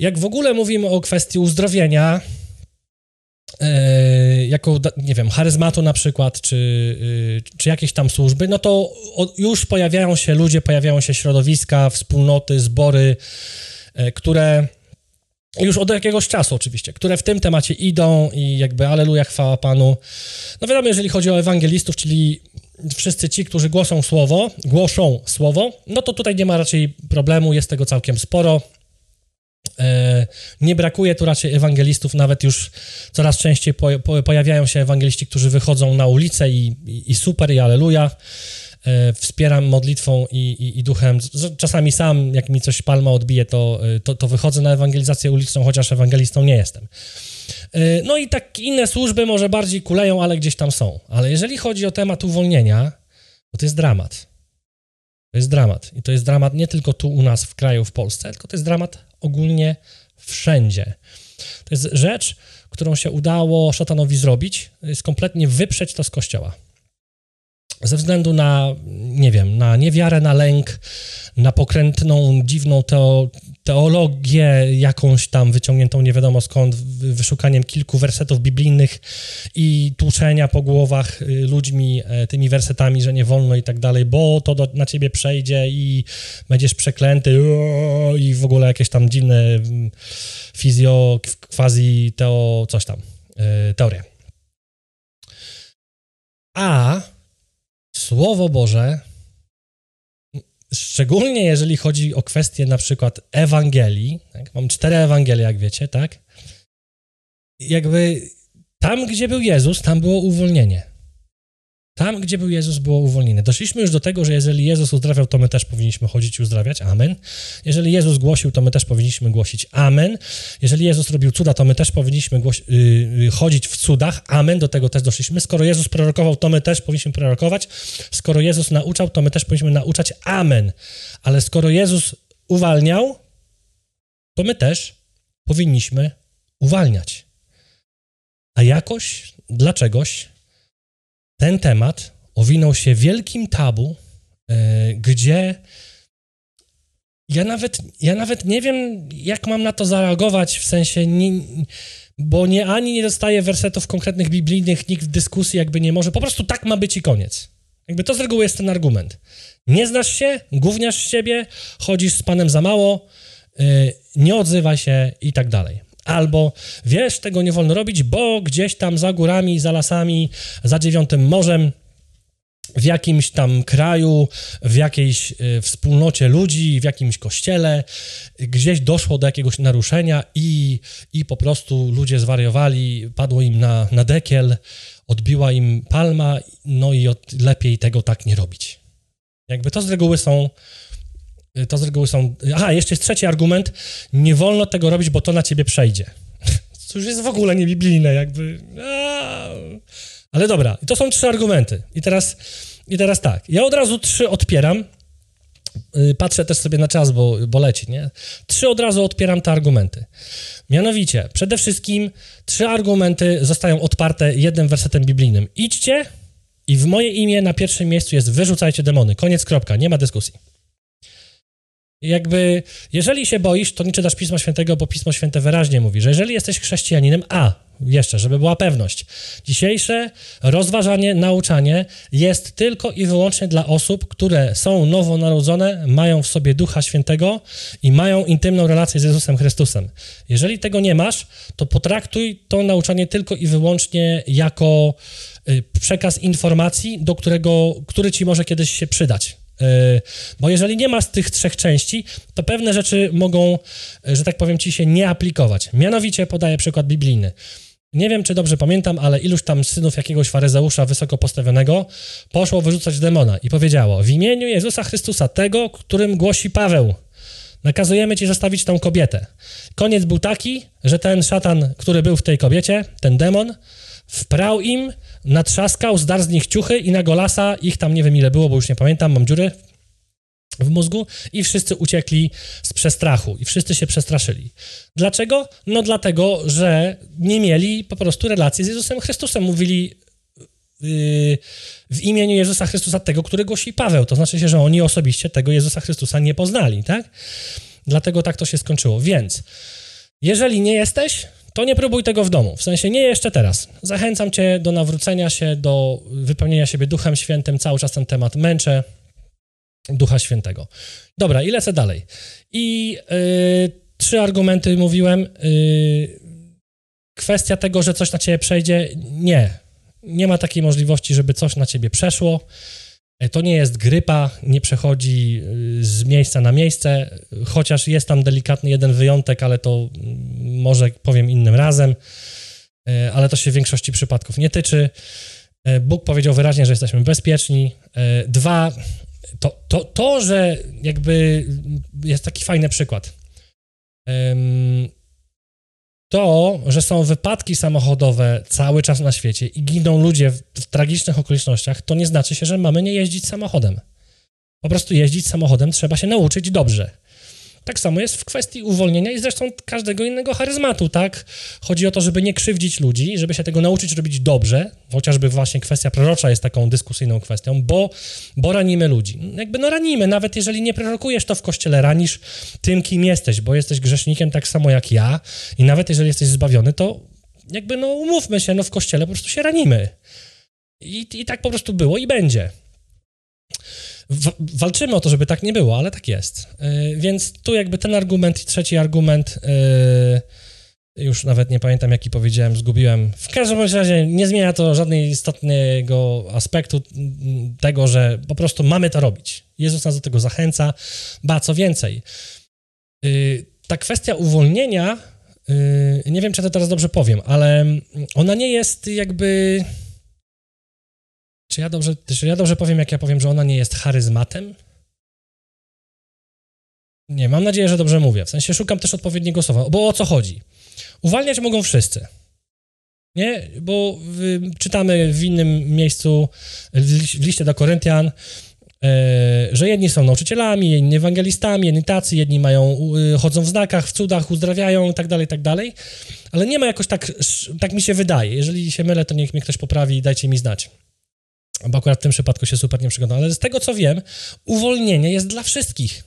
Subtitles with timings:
[0.00, 2.20] Jak w ogóle mówimy o kwestii uzdrowienia,
[3.60, 8.92] e, jako, nie wiem, charyzmatu na przykład, czy, y, czy jakieś tam służby, no to
[9.38, 13.16] już pojawiają się ludzie, pojawiają się środowiska, wspólnoty, zbory,
[13.94, 14.68] e, które
[15.60, 19.96] już od jakiegoś czasu oczywiście, które w tym temacie idą i jakby aleluja, chwała Panu.
[20.60, 22.40] No wiadomo, jeżeli chodzi o ewangelistów, czyli
[22.96, 27.70] wszyscy ci, którzy głoszą słowo, głoszą słowo, no to tutaj nie ma raczej problemu, jest
[27.70, 28.60] tego całkiem sporo.
[29.78, 30.26] E,
[30.60, 32.70] nie brakuje tu raczej ewangelistów, nawet już
[33.12, 37.58] coraz częściej po, po, pojawiają się ewangeliści, którzy wychodzą na ulicę i, i, super, i
[37.58, 38.10] aleluja.
[38.86, 41.18] E, wspieram modlitwą i, i, i, duchem.
[41.56, 45.64] Czasami sam, jak mi coś palma odbije, to, e, to, to wychodzę na ewangelizację uliczną,
[45.64, 46.88] chociaż ewangelistą nie jestem.
[48.04, 51.00] No i tak inne służby może bardziej kuleją, ale gdzieś tam są.
[51.08, 52.92] Ale jeżeli chodzi o temat uwolnienia,
[53.58, 54.26] to jest dramat.
[55.32, 55.90] To jest dramat.
[55.96, 58.56] I to jest dramat nie tylko tu u nas w kraju, w Polsce, tylko to
[58.56, 59.76] jest dramat ogólnie
[60.16, 60.94] wszędzie.
[61.36, 62.36] To jest rzecz,
[62.70, 66.54] którą się udało szatanowi zrobić, jest kompletnie wyprzeć to z kościoła.
[67.82, 70.78] Ze względu na, nie wiem, na niewiarę, na lęk,
[71.36, 73.28] na pokrętną, dziwną teo,
[73.66, 76.74] teologię, jakąś tam wyciągniętą nie wiadomo skąd,
[77.14, 79.00] wyszukaniem kilku wersetów biblijnych
[79.54, 84.04] i tłuczenia po głowach y, ludźmi e, tymi wersetami, że nie wolno i tak dalej,
[84.04, 86.04] bo to do, na ciebie przejdzie i
[86.48, 87.40] będziesz przeklęty
[88.18, 89.90] i w ogóle jakieś tam dziwne mm,
[90.56, 91.20] fizjo,
[91.56, 92.96] quasi teo, coś tam,
[93.36, 94.02] e, teorie.
[96.56, 97.00] A
[97.96, 99.00] Słowo Boże
[100.74, 104.54] szczególnie jeżeli chodzi o kwestię na przykład Ewangelii, tak?
[104.54, 106.18] mam cztery Ewangelie, jak wiecie, tak?
[107.60, 108.30] Jakby
[108.78, 110.95] tam, gdzie był Jezus, tam było uwolnienie.
[111.96, 113.42] Tam, gdzie był Jezus, było uwolnienie.
[113.42, 116.82] Doszliśmy już do tego, że jeżeli Jezus uzdrawiał, to my też powinniśmy chodzić i uzdrawiać.
[116.82, 117.16] Amen.
[117.64, 119.66] Jeżeli Jezus głosił, to my też powinniśmy głosić.
[119.72, 120.18] Amen.
[120.62, 124.24] Jeżeli Jezus robił cuda, to my też powinniśmy yy, chodzić w cudach.
[124.28, 124.58] Amen.
[124.58, 125.40] Do tego też doszliśmy.
[125.40, 127.68] Skoro Jezus prorokował, to my też powinniśmy prorokować.
[128.10, 130.12] Skoro Jezus nauczał, to my też powinniśmy nauczać.
[130.24, 130.72] Amen.
[131.22, 132.16] Ale skoro Jezus
[132.48, 133.18] uwalniał,
[134.34, 134.94] to my też
[135.44, 136.10] powinniśmy
[136.60, 137.26] uwalniać.
[138.54, 140.35] A jakoś, dlaczegoś
[141.36, 143.96] ten temat owinął się wielkim tabu,
[144.50, 145.54] e, gdzie
[147.28, 151.32] ja nawet, ja nawet nie wiem, jak mam na to zareagować, w sensie, nie,
[152.18, 156.20] bo nie ani nie dostaję wersetów konkretnych biblijnych, nikt w dyskusji jakby nie może, po
[156.20, 157.48] prostu tak ma być i koniec.
[157.88, 159.18] Jakby to z reguły jest ten argument.
[159.66, 161.46] Nie znasz się, gówniasz siebie,
[161.78, 163.06] chodzisz z Panem za mało,
[163.58, 163.64] e,
[164.16, 165.85] nie odzywaj się i tak dalej.
[166.06, 166.52] Albo
[166.84, 170.30] wiesz, tego nie wolno robić, bo gdzieś tam za górami, za lasami,
[170.64, 171.72] za dziewiątym morzem,
[172.76, 174.28] w jakimś tam kraju,
[174.62, 177.84] w jakiejś y, wspólnocie ludzi, w jakimś kościele,
[178.38, 180.80] gdzieś doszło do jakiegoś naruszenia i,
[181.12, 184.56] i po prostu ludzie zwariowali, padło im na, na dekiel,
[185.06, 188.80] odbiła im palma, no i od, lepiej tego tak nie robić.
[189.48, 190.50] Jakby to z reguły są
[191.68, 192.34] to z reguły są...
[192.54, 193.72] Aha, jeszcze jest trzeci argument.
[194.12, 196.10] Nie wolno tego robić, bo to na ciebie przejdzie.
[196.94, 198.60] Już jest w ogóle niebiblijne, jakby...
[200.32, 201.82] Ale dobra, to są trzy argumenty.
[201.94, 202.36] I teraz,
[202.88, 204.84] I teraz tak, ja od razu trzy odpieram.
[205.96, 208.10] Y, patrzę też sobie na czas, bo, bo leci, nie?
[208.46, 210.04] Trzy od razu odpieram te argumenty.
[210.70, 212.10] Mianowicie, przede wszystkim
[212.44, 215.48] trzy argumenty zostają odparte jednym wersetem biblijnym.
[215.56, 216.06] Idźcie
[216.66, 219.14] i w moje imię na pierwszym miejscu jest wyrzucajcie demony.
[219.14, 220.34] Koniec, kropka, nie ma dyskusji.
[222.06, 222.62] Jakby,
[222.92, 226.34] jeżeli się boisz, to nie czytasz Pisma Świętego, bo Pismo Święte wyraźnie mówi, że jeżeli
[226.34, 229.06] jesteś chrześcijaninem, a jeszcze, żeby była pewność,
[229.44, 230.10] dzisiejsze
[230.42, 236.82] rozważanie, nauczanie jest tylko i wyłącznie dla osób, które są nowonarodzone, mają w sobie Ducha
[236.82, 237.40] Świętego
[237.82, 239.88] i mają intymną relację z Jezusem Chrystusem.
[240.28, 244.94] Jeżeli tego nie masz, to potraktuj to nauczanie tylko i wyłącznie jako
[245.48, 249.36] y, przekaz informacji, do którego, który ci może kiedyś się przydać.
[249.60, 250.00] E,
[250.40, 253.58] bo jeżeli nie ma z tych trzech części, to pewne rzeczy mogą,
[254.08, 255.70] e, że tak powiem, ci się nie aplikować.
[255.72, 257.32] Mianowicie podaję przykład biblijny.
[257.92, 261.86] Nie wiem, czy dobrze pamiętam, ale iluś tam synów jakiegoś faryzeusza wysoko postawionego
[262.32, 266.94] poszło wyrzucać demona i powiedziało: W imieniu Jezusa Chrystusa, tego, którym głosi Paweł,
[267.64, 269.26] nakazujemy ci zostawić tą kobietę.
[269.74, 273.54] Koniec był taki, że ten szatan, który był w tej kobiecie, ten demon,
[274.06, 274.92] wprał im,
[275.26, 278.56] natrzaskał, zdarł z nich ciuchy i na golasa, ich tam nie wiem ile było, bo
[278.56, 279.50] już nie pamiętam, mam dziury
[280.60, 282.30] w mózgu i wszyscy uciekli
[282.62, 284.50] z przestrachu i wszyscy się przestraszyli.
[284.96, 285.48] Dlaczego?
[285.66, 289.42] No dlatego, że nie mieli po prostu relacji z Jezusem Chrystusem.
[289.42, 289.94] Mówili
[290.80, 291.38] yy,
[291.90, 294.06] w imieniu Jezusa Chrystusa tego, który głosi Paweł.
[294.06, 297.10] To znaczy się, że oni osobiście tego Jezusa Chrystusa nie poznali, tak?
[297.86, 299.00] Dlatego tak to się skończyło.
[299.00, 299.42] Więc
[300.22, 301.26] Jeżeli nie jesteś,
[301.56, 302.56] to nie próbuj tego w domu.
[302.56, 303.68] W sensie nie jeszcze teraz.
[303.82, 307.58] Zachęcam cię do nawrócenia się, do wypełnienia siebie Duchem Świętym.
[307.58, 308.84] Cały czas ten temat męczę.
[309.88, 310.66] Ducha Świętego.
[311.18, 312.06] Dobra, i lecę dalej.
[312.52, 315.20] I yy, trzy argumenty mówiłem.
[315.20, 316.20] Yy,
[317.14, 319.50] kwestia tego, że coś na ciebie przejdzie, nie.
[320.02, 322.40] Nie ma takiej możliwości, żeby coś na ciebie przeszło.
[323.20, 325.42] E, to nie jest grypa, nie przechodzi
[325.78, 330.90] y, z miejsca na miejsce, chociaż jest tam delikatny jeden wyjątek, ale to mm, może
[330.90, 331.94] powiem innym razem,
[332.88, 334.90] e, ale to się w większości przypadków nie tyczy.
[335.64, 337.72] E, Bóg powiedział wyraźnie, że jesteśmy bezpieczni.
[338.28, 338.72] Dwa,
[339.40, 341.46] to, to, to że jakby
[342.04, 343.12] jest taki fajny przykład
[346.08, 351.18] to, że są wypadki samochodowe cały czas na świecie i giną ludzie w, w, tragicznych
[351.18, 353.80] okolicznościach, to nie znaczy się, że mamy nie jeździć samochodem.
[354.60, 356.90] Po prostu jeździć samochodem trzeba się nauczyć dobrze.
[357.66, 361.24] Tak samo jest w kwestii uwolnienia i zresztą każdego innego charyzmatu, tak?
[361.60, 365.60] Chodzi o to, żeby nie krzywdzić ludzi, żeby się tego nauczyć robić dobrze, chociażby właśnie
[365.60, 367.90] kwestia prorocza jest taką dyskusyjną kwestią, bo,
[368.36, 369.18] bo ranimy ludzi.
[369.36, 372.20] Jakby no ranimy, nawet jeżeli nie prorokujesz, to w kościele ranisz
[372.60, 375.20] tym, kim jesteś, bo jesteś grzesznikiem tak samo jak ja
[375.58, 377.00] i nawet jeżeli jesteś zbawiony, to
[377.50, 379.88] jakby no umówmy się, no w kościele po prostu się ranimy.
[380.80, 382.50] I, i tak po prostu było i będzie
[384.38, 386.46] walczymy o to, żeby tak nie było, ale tak jest.
[386.60, 389.38] Yy, więc tu jakby ten argument i trzeci argument,
[390.96, 393.12] yy, już nawet nie pamiętam jaki powiedziałem, zgubiłem.
[393.16, 396.82] W każdym razie nie zmienia to żadnego istotnego aspektu
[397.60, 399.44] tego, że po prostu mamy to robić.
[399.58, 400.74] Jezus nas do tego zachęca.
[401.24, 402.02] Ba, co więcej,
[403.02, 404.98] yy, ta kwestia uwolnienia,
[406.06, 407.66] nie wiem, czy to teraz dobrze powiem, ale
[408.14, 409.64] ona nie jest jakby
[411.56, 414.54] czy ja, dobrze, czy ja dobrze powiem, jak ja powiem, że ona nie jest charyzmatem?
[417.08, 418.24] Nie, mam nadzieję, że dobrze mówię.
[418.24, 419.70] W sensie szukam też odpowiedniego słowa.
[419.70, 420.40] Bo o co chodzi?
[421.02, 422.06] Uwalniać mogą wszyscy.
[423.14, 423.50] Nie?
[423.60, 426.28] Bo y, czytamy w innym miejscu,
[426.72, 428.10] w liście do Koryntian,
[428.84, 432.78] e, że jedni są nauczycielami, inni ewangelistami, jedni tacy, jedni mają,
[433.14, 435.72] y, chodzą w znakach, w cudach, uzdrawiają tak tak dalej.
[436.32, 437.12] Ale nie ma jakoś tak,
[437.60, 438.34] tak mi się wydaje.
[438.34, 440.70] Jeżeli się mylę, to niech mnie ktoś poprawi i dajcie mi znać
[441.68, 444.02] bo akurat w tym przypadku się super nie przeglądam, ale z tego co wiem,
[444.44, 446.04] uwolnienie jest dla wszystkich.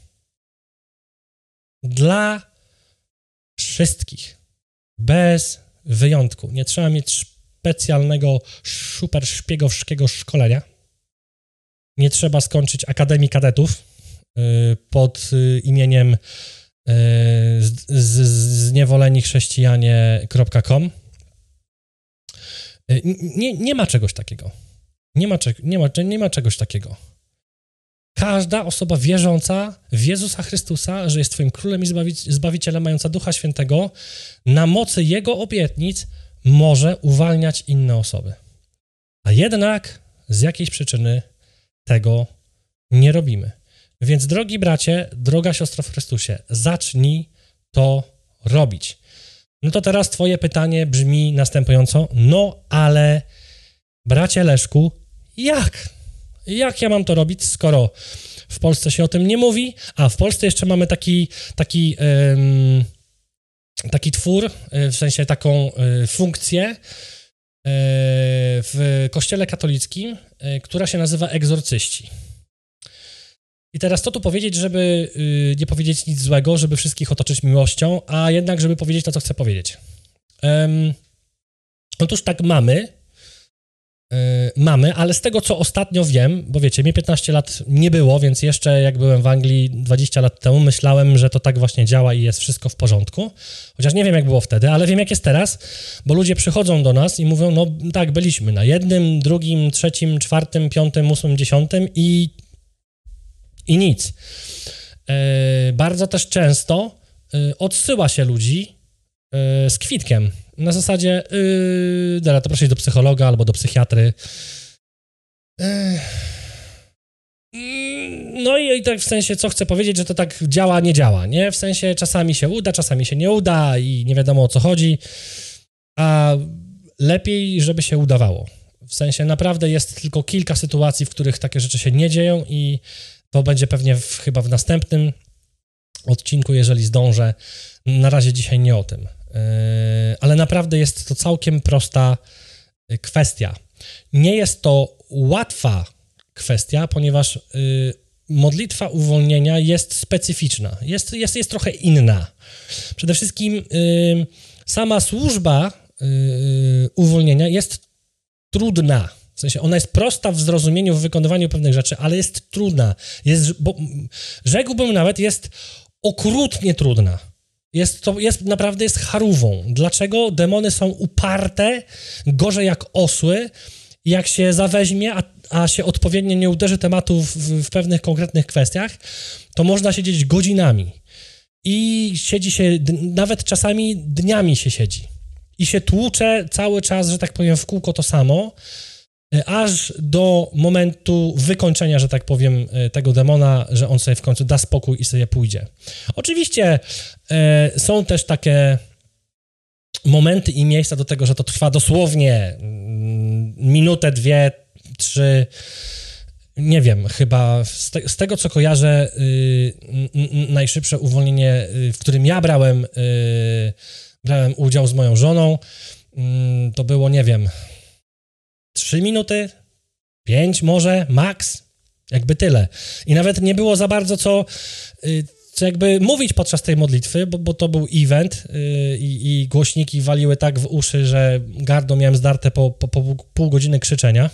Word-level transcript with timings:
Dla 1.83 2.51
wszystkich. 3.59 4.37
Bez 4.97 5.59
wyjątku. 5.85 6.49
Nie 6.51 6.65
trzeba 6.65 6.89
mieć 6.89 7.25
specjalnego 7.59 8.41
super 8.63 9.27
szpiegowskiego 9.27 10.07
szkolenia. 10.07 10.61
Nie 11.97 12.09
trzeba 12.09 12.41
skończyć 12.41 12.89
Akademii 12.89 13.29
Kadetów 13.29 13.83
y, 14.37 14.77
pod 14.89 15.29
y, 15.33 15.61
imieniem 15.63 16.17
y, 16.89 16.97
zniewoleni 17.89 19.21
chrześcijanie.com. 19.21 20.91
Nie, 23.35 23.53
nie 23.53 23.75
ma 23.75 23.87
czegoś 23.87 24.13
takiego. 24.13 24.51
Nie 25.15 25.27
ma, 25.27 25.37
nie, 25.63 25.79
ma, 25.79 25.89
nie 26.03 26.19
ma 26.19 26.29
czegoś 26.29 26.57
takiego. 26.57 26.95
Każda 28.17 28.65
osoba 28.65 28.97
wierząca 28.97 29.79
w 29.91 30.05
Jezusa 30.05 30.43
Chrystusa, 30.43 31.09
że 31.09 31.19
jest 31.19 31.31
Twoim 31.31 31.51
królem 31.51 31.83
i 31.83 32.11
zbawicielem, 32.11 32.83
mająca 32.83 33.09
Ducha 33.09 33.33
Świętego, 33.33 33.91
na 34.45 34.67
mocy 34.67 35.03
Jego 35.03 35.37
obietnic 35.37 36.07
może 36.43 36.97
uwalniać 36.97 37.63
inne 37.67 37.95
osoby. 37.95 38.33
A 39.23 39.31
jednak 39.31 39.99
z 40.29 40.41
jakiejś 40.41 40.69
przyczyny 40.69 41.21
tego 41.83 42.27
nie 42.91 43.11
robimy. 43.11 43.51
Więc, 44.01 44.27
drogi 44.27 44.59
bracie, 44.59 45.09
droga 45.15 45.53
siostro 45.53 45.83
w 45.83 45.91
Chrystusie, 45.91 46.39
zacznij 46.49 47.29
to 47.71 48.03
robić. 48.45 48.97
No 49.63 49.71
to 49.71 49.81
teraz 49.81 50.09
Twoje 50.09 50.37
pytanie 50.37 50.85
brzmi 50.85 51.33
następująco: 51.33 52.07
No, 52.13 52.63
ale 52.69 53.21
bracie 54.05 54.43
Leszku, 54.43 54.91
jak? 55.43 55.89
Jak 56.47 56.81
ja 56.81 56.89
mam 56.89 57.05
to 57.05 57.15
robić, 57.15 57.43
skoro 57.43 57.89
w 58.49 58.59
Polsce 58.59 58.91
się 58.91 59.03
o 59.03 59.07
tym 59.07 59.27
nie 59.27 59.37
mówi, 59.37 59.75
a 59.95 60.09
w 60.09 60.17
Polsce 60.17 60.45
jeszcze 60.45 60.65
mamy 60.65 60.87
taki, 60.87 61.27
taki, 61.55 61.97
taki 63.91 64.11
twór, 64.11 64.51
e, 64.71 64.89
w 64.89 64.95
sensie 64.95 65.25
taką 65.25 65.71
y, 66.03 66.07
funkcję 66.07 66.71
y, 66.71 66.77
w 68.63 69.07
kościele 69.11 69.47
katolickim, 69.47 70.17
y, 70.57 70.61
która 70.61 70.87
się 70.87 70.97
nazywa 70.97 71.27
egzorcyści. 71.27 72.09
I 73.73 73.79
teraz 73.79 74.01
co 74.01 74.11
tu 74.11 74.21
powiedzieć, 74.21 74.55
żeby 74.55 75.11
nie 75.59 75.65
powiedzieć 75.65 76.05
nic 76.05 76.21
złego, 76.21 76.57
żeby 76.57 76.77
wszystkich 76.77 77.11
otoczyć 77.11 77.43
miłością, 77.43 78.01
a 78.07 78.31
jednak, 78.31 78.61
żeby 78.61 78.75
powiedzieć 78.75 79.05
to, 79.05 79.11
co 79.11 79.19
chcę 79.19 79.33
powiedzieć. 79.33 79.77
Um, 80.43 80.93
otóż 81.99 82.23
tak 82.23 82.41
mamy, 82.41 82.87
Y, 82.87 82.98
mamy, 84.55 84.93
ale 84.93 85.13
z 85.13 85.21
tego, 85.21 85.41
co 85.41 85.57
ostatnio 85.57 86.05
wiem, 86.05 86.43
bo 86.47 86.59
wiecie, 86.59 86.83
mnie 86.83 86.93
15 86.93 87.33
lat 87.33 87.63
nie 87.67 87.91
było, 87.91 88.19
więc 88.19 88.41
jeszcze 88.41 88.81
jak 88.81 88.97
byłem 88.97 89.21
w 89.21 89.27
Anglii 89.27 89.69
20 89.69 90.21
lat 90.21 90.39
temu, 90.39 90.59
myślałem, 90.59 91.17
że 91.17 91.29
to 91.29 91.39
tak 91.39 91.59
właśnie 91.59 91.85
działa 91.85 92.13
i 92.13 92.21
jest 92.21 92.39
wszystko 92.39 92.69
w 92.69 92.75
porządku. 92.75 93.31
Chociaż 93.77 93.93
nie 93.93 94.03
wiem, 94.03 94.15
jak 94.15 94.25
było 94.25 94.41
wtedy, 94.41 94.69
ale 94.69 94.87
wiem, 94.87 94.99
jak 94.99 95.09
jest 95.09 95.23
teraz, 95.23 95.59
bo 96.05 96.13
ludzie 96.13 96.35
przychodzą 96.35 96.83
do 96.83 96.93
nas 96.93 97.19
i 97.19 97.25
mówią, 97.25 97.51
no 97.51 97.67
tak, 97.93 98.11
byliśmy 98.11 98.51
na 98.51 98.63
jednym, 98.63 99.19
drugim, 99.19 99.71
trzecim, 99.71 100.19
czwartym, 100.19 100.69
piątym, 100.69 101.11
ósmym, 101.11 101.37
dziesiątym 101.37 101.87
i, 101.95 102.29
i 103.67 103.77
nic. 103.77 104.13
Yy, 105.09 105.15
bardzo 105.73 106.07
też 106.07 106.29
często 106.29 106.99
yy, 107.33 107.53
odsyła 107.57 108.09
się 108.09 108.25
ludzi 108.25 108.75
yy, 109.33 109.69
z 109.69 109.77
kwitkiem 109.77 110.31
na 110.59 110.71
zasadzie, 110.71 111.23
yy, 111.31 112.21
dobra, 112.21 112.41
to 112.41 112.49
proszę 112.49 112.65
iść 112.65 112.69
do 112.69 112.75
psychologa 112.75 113.27
albo 113.27 113.45
do 113.45 113.53
psychiatry. 113.53 114.13
Yy. 115.59 115.99
No 118.43 118.57
i, 118.57 118.79
i 118.79 118.83
tak 118.83 118.99
w 118.99 119.03
sensie, 119.03 119.35
co 119.35 119.49
chcę 119.49 119.65
powiedzieć, 119.65 119.97
że 119.97 120.05
to 120.05 120.13
tak 120.13 120.35
działa, 120.41 120.79
nie 120.79 120.93
działa, 120.93 121.25
nie? 121.25 121.51
W 121.51 121.55
sensie 121.55 121.95
czasami 121.95 122.35
się 122.35 122.49
uda, 122.49 122.71
czasami 122.71 123.05
się 123.05 123.15
nie 123.15 123.31
uda 123.31 123.77
i 123.77 124.03
nie 124.05 124.15
wiadomo 124.15 124.43
o 124.43 124.47
co 124.47 124.59
chodzi, 124.59 124.97
a 125.99 126.35
lepiej, 126.99 127.61
żeby 127.61 127.81
się 127.81 127.97
udawało. 127.97 128.45
W 128.87 128.93
sensie 128.93 129.25
naprawdę 129.25 129.69
jest 129.69 130.01
tylko 130.01 130.23
kilka 130.23 130.55
sytuacji, 130.55 131.05
w 131.05 131.09
których 131.09 131.39
takie 131.39 131.59
rzeczy 131.59 131.79
się 131.79 131.91
nie 131.91 132.09
dzieją 132.09 132.45
i 132.49 132.79
to 133.29 133.43
będzie 133.43 133.67
pewnie 133.67 133.95
w, 133.95 134.19
chyba 134.19 134.41
w 134.41 134.49
następnym 134.49 135.13
odcinku, 136.05 136.53
jeżeli 136.53 136.83
zdążę. 136.83 137.33
Na 137.85 138.09
razie 138.09 138.33
dzisiaj 138.33 138.59
nie 138.59 138.75
o 138.75 138.83
tym. 138.83 139.07
Yy, 139.33 139.39
ale 140.21 140.35
naprawdę 140.35 140.77
jest 140.77 141.07
to 141.07 141.15
całkiem 141.15 141.61
prosta 141.61 142.17
yy, 142.89 142.97
kwestia. 142.97 143.55
Nie 144.13 144.35
jest 144.35 144.61
to 144.61 144.97
łatwa 145.09 145.85
kwestia, 146.33 146.87
ponieważ 146.87 147.39
yy, 147.53 147.93
modlitwa 148.29 148.87
uwolnienia 148.87 149.59
jest 149.59 149.95
specyficzna, 149.95 150.77
jest, 150.81 151.13
jest, 151.13 151.35
jest 151.35 151.49
trochę 151.49 151.69
inna. 151.69 152.31
Przede 152.95 153.13
wszystkim 153.13 153.63
sama 154.65 154.99
służba 154.99 155.71
uwolnienia 156.95 157.47
jest 157.47 157.89
trudna. 158.49 159.09
W 159.35 159.39
sensie 159.39 159.61
ona 159.61 159.75
jest 159.75 159.93
prosta 159.93 160.31
w 160.31 160.39
zrozumieniu, 160.39 160.95
w 160.95 161.01
wykonywaniu 161.01 161.49
pewnych 161.49 161.73
rzeczy, 161.73 161.97
ale 161.97 162.17
jest 162.17 162.51
trudna. 162.51 162.95
Jest, 163.25 163.61
bo, 163.61 163.75
rzekłbym 164.45 164.93
nawet, 164.93 165.19
jest 165.19 165.49
okrutnie 166.01 166.73
trudna. 166.73 167.19
Jest, 167.73 168.01
to 168.01 168.19
jest 168.19 168.41
naprawdę 168.41 168.83
jest 168.83 168.99
charówą. 168.99 169.63
Dlaczego 169.67 170.31
demony 170.31 170.71
są 170.71 170.85
uparte, 170.87 171.83
gorzej 172.27 172.65
jak 172.65 172.85
osły, 172.93 173.49
jak 174.05 174.27
się 174.27 174.53
zaweźmie, 174.53 175.13
a, 175.13 175.23
a 175.49 175.67
się 175.67 175.85
odpowiednio 175.85 176.35
nie 176.35 176.49
uderzy 176.49 176.77
tematu 176.77 177.21
w, 177.21 177.37
w 177.37 177.69
pewnych 177.69 178.01
konkretnych 178.01 178.45
kwestiach, 178.45 178.97
to 179.55 179.63
można 179.63 179.93
siedzieć 179.93 180.25
godzinami. 180.25 180.91
I 181.63 182.11
siedzi 182.15 182.51
się, 182.51 182.79
nawet 183.01 183.43
czasami 183.43 183.97
dniami 183.97 184.55
się 184.55 184.71
siedzi. 184.71 185.07
I 185.57 185.65
się 185.65 185.81
tłucze 185.81 186.45
cały 186.51 186.81
czas, 186.81 187.09
że 187.09 187.17
tak 187.17 187.33
powiem, 187.33 187.57
w 187.57 187.65
kółko 187.65 187.93
to 187.93 188.03
samo, 188.03 188.55
aż 189.45 189.93
do 189.99 190.51
momentu 190.53 191.33
wykończenia, 191.37 191.99
że 191.99 192.09
tak 192.09 192.25
powiem, 192.25 192.67
e, 192.71 192.89
tego 192.89 193.13
demona, 193.13 193.65
że 193.69 193.89
on 193.89 193.99
sobie 193.99 194.15
w 194.15 194.21
końcu 194.21 194.45
da 194.45 194.57
spokój 194.57 194.97
i 194.99 195.05
sobie 195.05 195.27
pójdzie. 195.27 195.65
Oczywiście 196.15 196.79
e, 197.31 197.71
są 197.79 198.05
też 198.05 198.25
takie 198.25 198.77
momenty 200.05 200.51
i 200.51 200.65
miejsca 200.65 200.95
do 200.95 201.05
tego, 201.05 201.25
że 201.25 201.35
to 201.35 201.43
trwa 201.43 201.69
dosłownie 201.69 202.55
mm, 202.59 203.53
minutę, 203.57 204.11
dwie, 204.11 204.51
trzy. 204.97 205.47
Nie 206.57 206.81
wiem, 206.81 207.07
chyba 207.07 207.63
z, 207.65 207.91
te, 207.91 208.09
z 208.09 208.15
tego 208.15 208.37
co 208.37 208.49
kojarzę, 208.49 209.11
y, 209.17 209.73
najszybsze 210.49 210.99
uwolnienie, 210.99 211.67
y, 211.75 211.93
w 211.93 211.97
którym 211.97 212.25
ja 212.25 212.41
brałem, 212.41 212.85
y, 212.85 213.73
brałem 214.23 214.53
udział 214.57 214.87
z 214.87 214.93
moją 214.93 215.15
żoną, 215.15 215.57
mm, 216.17 216.73
to 216.73 216.83
było, 216.83 217.09
nie 217.09 217.23
wiem, 217.23 217.49
trzy 218.79 219.01
minuty, 219.01 219.49
pięć 220.23 220.61
może, 220.61 221.05
max, 221.09 221.63
jakby 222.11 222.35
tyle. 222.35 222.67
I 223.05 223.13
nawet 223.13 223.41
nie 223.41 223.55
było 223.55 223.75
za 223.75 223.87
bardzo 223.87 224.17
co 224.17 224.45
y, 225.03 225.23
co 225.59 225.65
jakby 225.65 225.99
mówić 225.99 226.33
podczas 226.33 226.61
tej 226.61 226.77
modlitwy, 226.77 227.27
bo, 227.27 227.37
bo 227.37 227.53
to 227.53 227.69
był 227.69 227.87
event 227.95 228.43
yy, 228.49 228.97
i 229.01 229.47
głośniki 229.47 230.01
waliły 230.01 230.37
tak 230.37 230.59
w 230.59 230.65
uszy, 230.65 231.05
że 231.05 231.39
gardło 231.47 231.97
miałem 231.97 232.15
zdarte 232.15 232.51
po, 232.51 232.71
po, 232.71 232.87
po 232.87 233.15
pół 233.33 233.49
godziny 233.49 233.79
krzyczenia. 233.79 234.29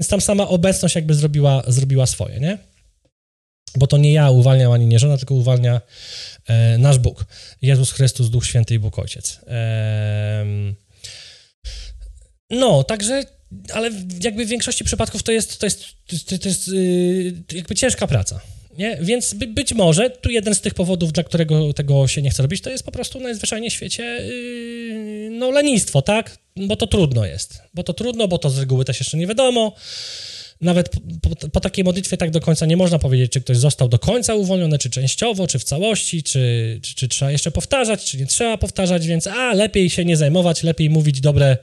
Więc 0.00 0.08
tam 0.08 0.20
sama 0.20 0.48
obecność 0.48 0.94
jakby 0.94 1.14
zrobiła, 1.14 1.62
zrobiła 1.66 2.06
swoje, 2.06 2.40
nie? 2.40 2.58
Bo 3.76 3.86
to 3.86 3.96
nie 3.96 4.12
ja 4.12 4.30
uwalniam, 4.30 4.72
ani 4.72 4.86
nie 4.86 4.98
żona, 4.98 5.16
tylko 5.16 5.34
uwalnia 5.34 5.80
e, 6.46 6.78
nasz 6.78 6.98
Bóg. 6.98 7.26
Jezus 7.62 7.92
Chrystus, 7.92 8.30
Duch 8.30 8.46
Święty 8.46 8.74
i 8.74 8.78
Bóg 8.78 8.98
Ojciec. 8.98 9.40
E, 9.46 10.44
no, 12.50 12.84
także, 12.84 13.24
ale 13.72 13.90
jakby 14.20 14.46
w 14.46 14.48
większości 14.48 14.84
przypadków 14.84 15.22
to 15.22 15.32
jest, 15.32 15.58
to 15.58 15.66
jest, 15.66 15.84
to 16.28 16.38
to 16.38 16.48
jest 16.48 16.68
yy, 16.68 17.34
jakby 17.52 17.74
ciężka 17.74 18.06
praca. 18.06 18.40
Nie? 18.78 18.98
Więc 19.00 19.34
by, 19.34 19.46
być 19.46 19.72
może 19.72 20.10
tu 20.10 20.30
jeden 20.30 20.54
z 20.54 20.60
tych 20.60 20.74
powodów, 20.74 21.12
dla 21.12 21.24
którego 21.24 21.72
tego 21.72 22.08
się 22.08 22.22
nie 22.22 22.30
chce 22.30 22.42
robić, 22.42 22.60
to 22.60 22.70
jest 22.70 22.84
po 22.84 22.92
prostu 22.92 23.20
najzwyczajniej 23.20 23.70
w 23.70 23.74
świecie 23.74 24.02
yy, 24.02 25.30
no 25.30 25.50
lenistwo, 25.50 26.02
tak? 26.02 26.38
Bo 26.56 26.76
to 26.76 26.86
trudno 26.86 27.26
jest. 27.26 27.62
Bo 27.74 27.82
to 27.82 27.92
trudno, 27.92 28.28
bo 28.28 28.38
to 28.38 28.50
z 28.50 28.58
reguły 28.58 28.84
też 28.84 29.00
jeszcze 29.00 29.16
nie 29.16 29.26
wiadomo. 29.26 29.74
Nawet 30.60 30.88
po, 30.88 31.00
po, 31.30 31.48
po, 31.48 31.60
takiej 31.60 31.84
modlitwie 31.84 32.16
tak 32.16 32.30
do 32.30 32.40
końca 32.40 32.66
nie 32.66 32.76
można 32.76 32.98
powiedzieć, 32.98 33.32
czy 33.32 33.40
ktoś 33.40 33.56
został 33.56 33.88
do 33.88 33.98
końca 33.98 34.34
uwolniony, 34.34 34.78
czy 34.78 34.90
częściowo, 34.90 35.46
czy 35.46 35.58
w 35.58 35.64
całości, 35.64 36.22
czy, 36.22 36.78
czy, 36.82 36.94
czy 36.94 37.08
trzeba 37.08 37.30
jeszcze 37.30 37.50
powtarzać, 37.50 38.04
czy 38.04 38.18
nie 38.18 38.26
trzeba 38.26 38.58
powtarzać, 38.58 39.06
więc 39.06 39.26
a, 39.26 39.54
lepiej 39.54 39.90
się 39.90 40.04
nie 40.04 40.16
zajmować, 40.16 40.62
lepiej 40.62 40.90
mówić 40.90 41.20
dobre 41.20 41.56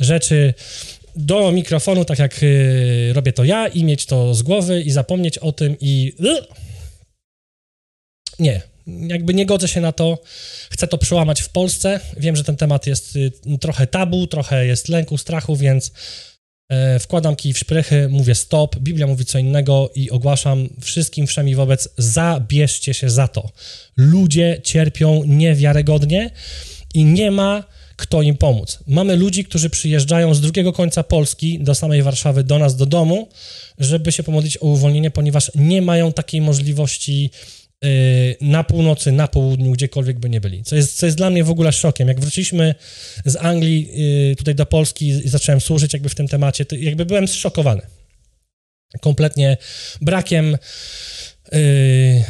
rzeczy 0.00 0.54
do 1.18 1.52
mikrofonu, 1.52 2.04
tak 2.04 2.18
jak 2.18 2.42
y, 2.42 3.12
robię 3.12 3.32
to 3.32 3.44
ja, 3.44 3.68
i 3.68 3.84
mieć 3.84 4.06
to 4.06 4.34
z 4.34 4.42
głowy, 4.42 4.82
i 4.82 4.90
zapomnieć 4.90 5.38
o 5.38 5.52
tym, 5.52 5.76
i. 5.80 6.12
Y, 6.20 6.46
nie, 8.38 8.62
jakby 8.86 9.34
nie 9.34 9.46
godzę 9.46 9.68
się 9.68 9.80
na 9.80 9.92
to. 9.92 10.18
Chcę 10.70 10.88
to 10.88 10.98
przełamać 10.98 11.40
w 11.40 11.48
Polsce. 11.48 12.00
Wiem, 12.16 12.36
że 12.36 12.44
ten 12.44 12.56
temat 12.56 12.86
jest 12.86 13.16
y, 13.16 13.32
trochę 13.60 13.86
tabu, 13.86 14.26
trochę 14.26 14.66
jest 14.66 14.88
lęku, 14.88 15.18
strachu, 15.18 15.56
więc 15.56 15.92
e, 16.70 16.98
wkładam 16.98 17.36
kij 17.36 17.52
w 17.52 17.58
szprychy, 17.58 18.08
mówię 18.08 18.34
stop, 18.34 18.76
Biblia 18.76 19.06
mówi 19.06 19.24
co 19.24 19.38
innego 19.38 19.90
i 19.94 20.10
ogłaszam 20.10 20.68
wszystkim 20.80 21.26
wszemi 21.26 21.54
wobec, 21.54 21.88
zabierzcie 21.98 22.94
się 22.94 23.10
za 23.10 23.28
to. 23.28 23.50
Ludzie 23.96 24.60
cierpią 24.62 25.22
niewiarygodnie 25.24 26.30
i 26.94 27.04
nie 27.04 27.30
ma 27.30 27.64
kto 27.98 28.22
im 28.22 28.36
pomóc. 28.36 28.78
Mamy 28.86 29.16
ludzi, 29.16 29.44
którzy 29.44 29.70
przyjeżdżają 29.70 30.34
z 30.34 30.40
drugiego 30.40 30.72
końca 30.72 31.02
Polski 31.02 31.58
do 31.60 31.74
samej 31.74 32.02
Warszawy, 32.02 32.44
do 32.44 32.58
nas, 32.58 32.76
do 32.76 32.86
domu, 32.86 33.28
żeby 33.78 34.12
się 34.12 34.22
pomodlić 34.22 34.56
o 34.56 34.66
uwolnienie, 34.66 35.10
ponieważ 35.10 35.50
nie 35.54 35.82
mają 35.82 36.12
takiej 36.12 36.40
możliwości 36.40 37.30
yy, 37.82 37.88
na 38.40 38.64
północy, 38.64 39.12
na 39.12 39.28
południu, 39.28 39.72
gdziekolwiek 39.72 40.18
by 40.18 40.30
nie 40.30 40.40
byli. 40.40 40.64
Co 40.64 40.76
jest, 40.76 40.96
co 40.96 41.06
jest 41.06 41.18
dla 41.18 41.30
mnie 41.30 41.44
w 41.44 41.50
ogóle 41.50 41.72
szokiem. 41.72 42.08
Jak 42.08 42.20
wróciliśmy 42.20 42.74
z 43.24 43.36
Anglii 43.36 43.88
yy, 44.28 44.36
tutaj 44.36 44.54
do 44.54 44.66
Polski 44.66 45.08
i 45.08 45.28
zacząłem 45.28 45.60
służyć 45.60 45.92
jakby 45.92 46.08
w 46.08 46.14
tym 46.14 46.28
temacie, 46.28 46.64
to 46.64 46.76
jakby 46.76 47.06
byłem 47.06 47.28
zszokowany. 47.28 47.82
Kompletnie 49.00 49.56
brakiem 50.00 50.58
yy, 51.52 52.24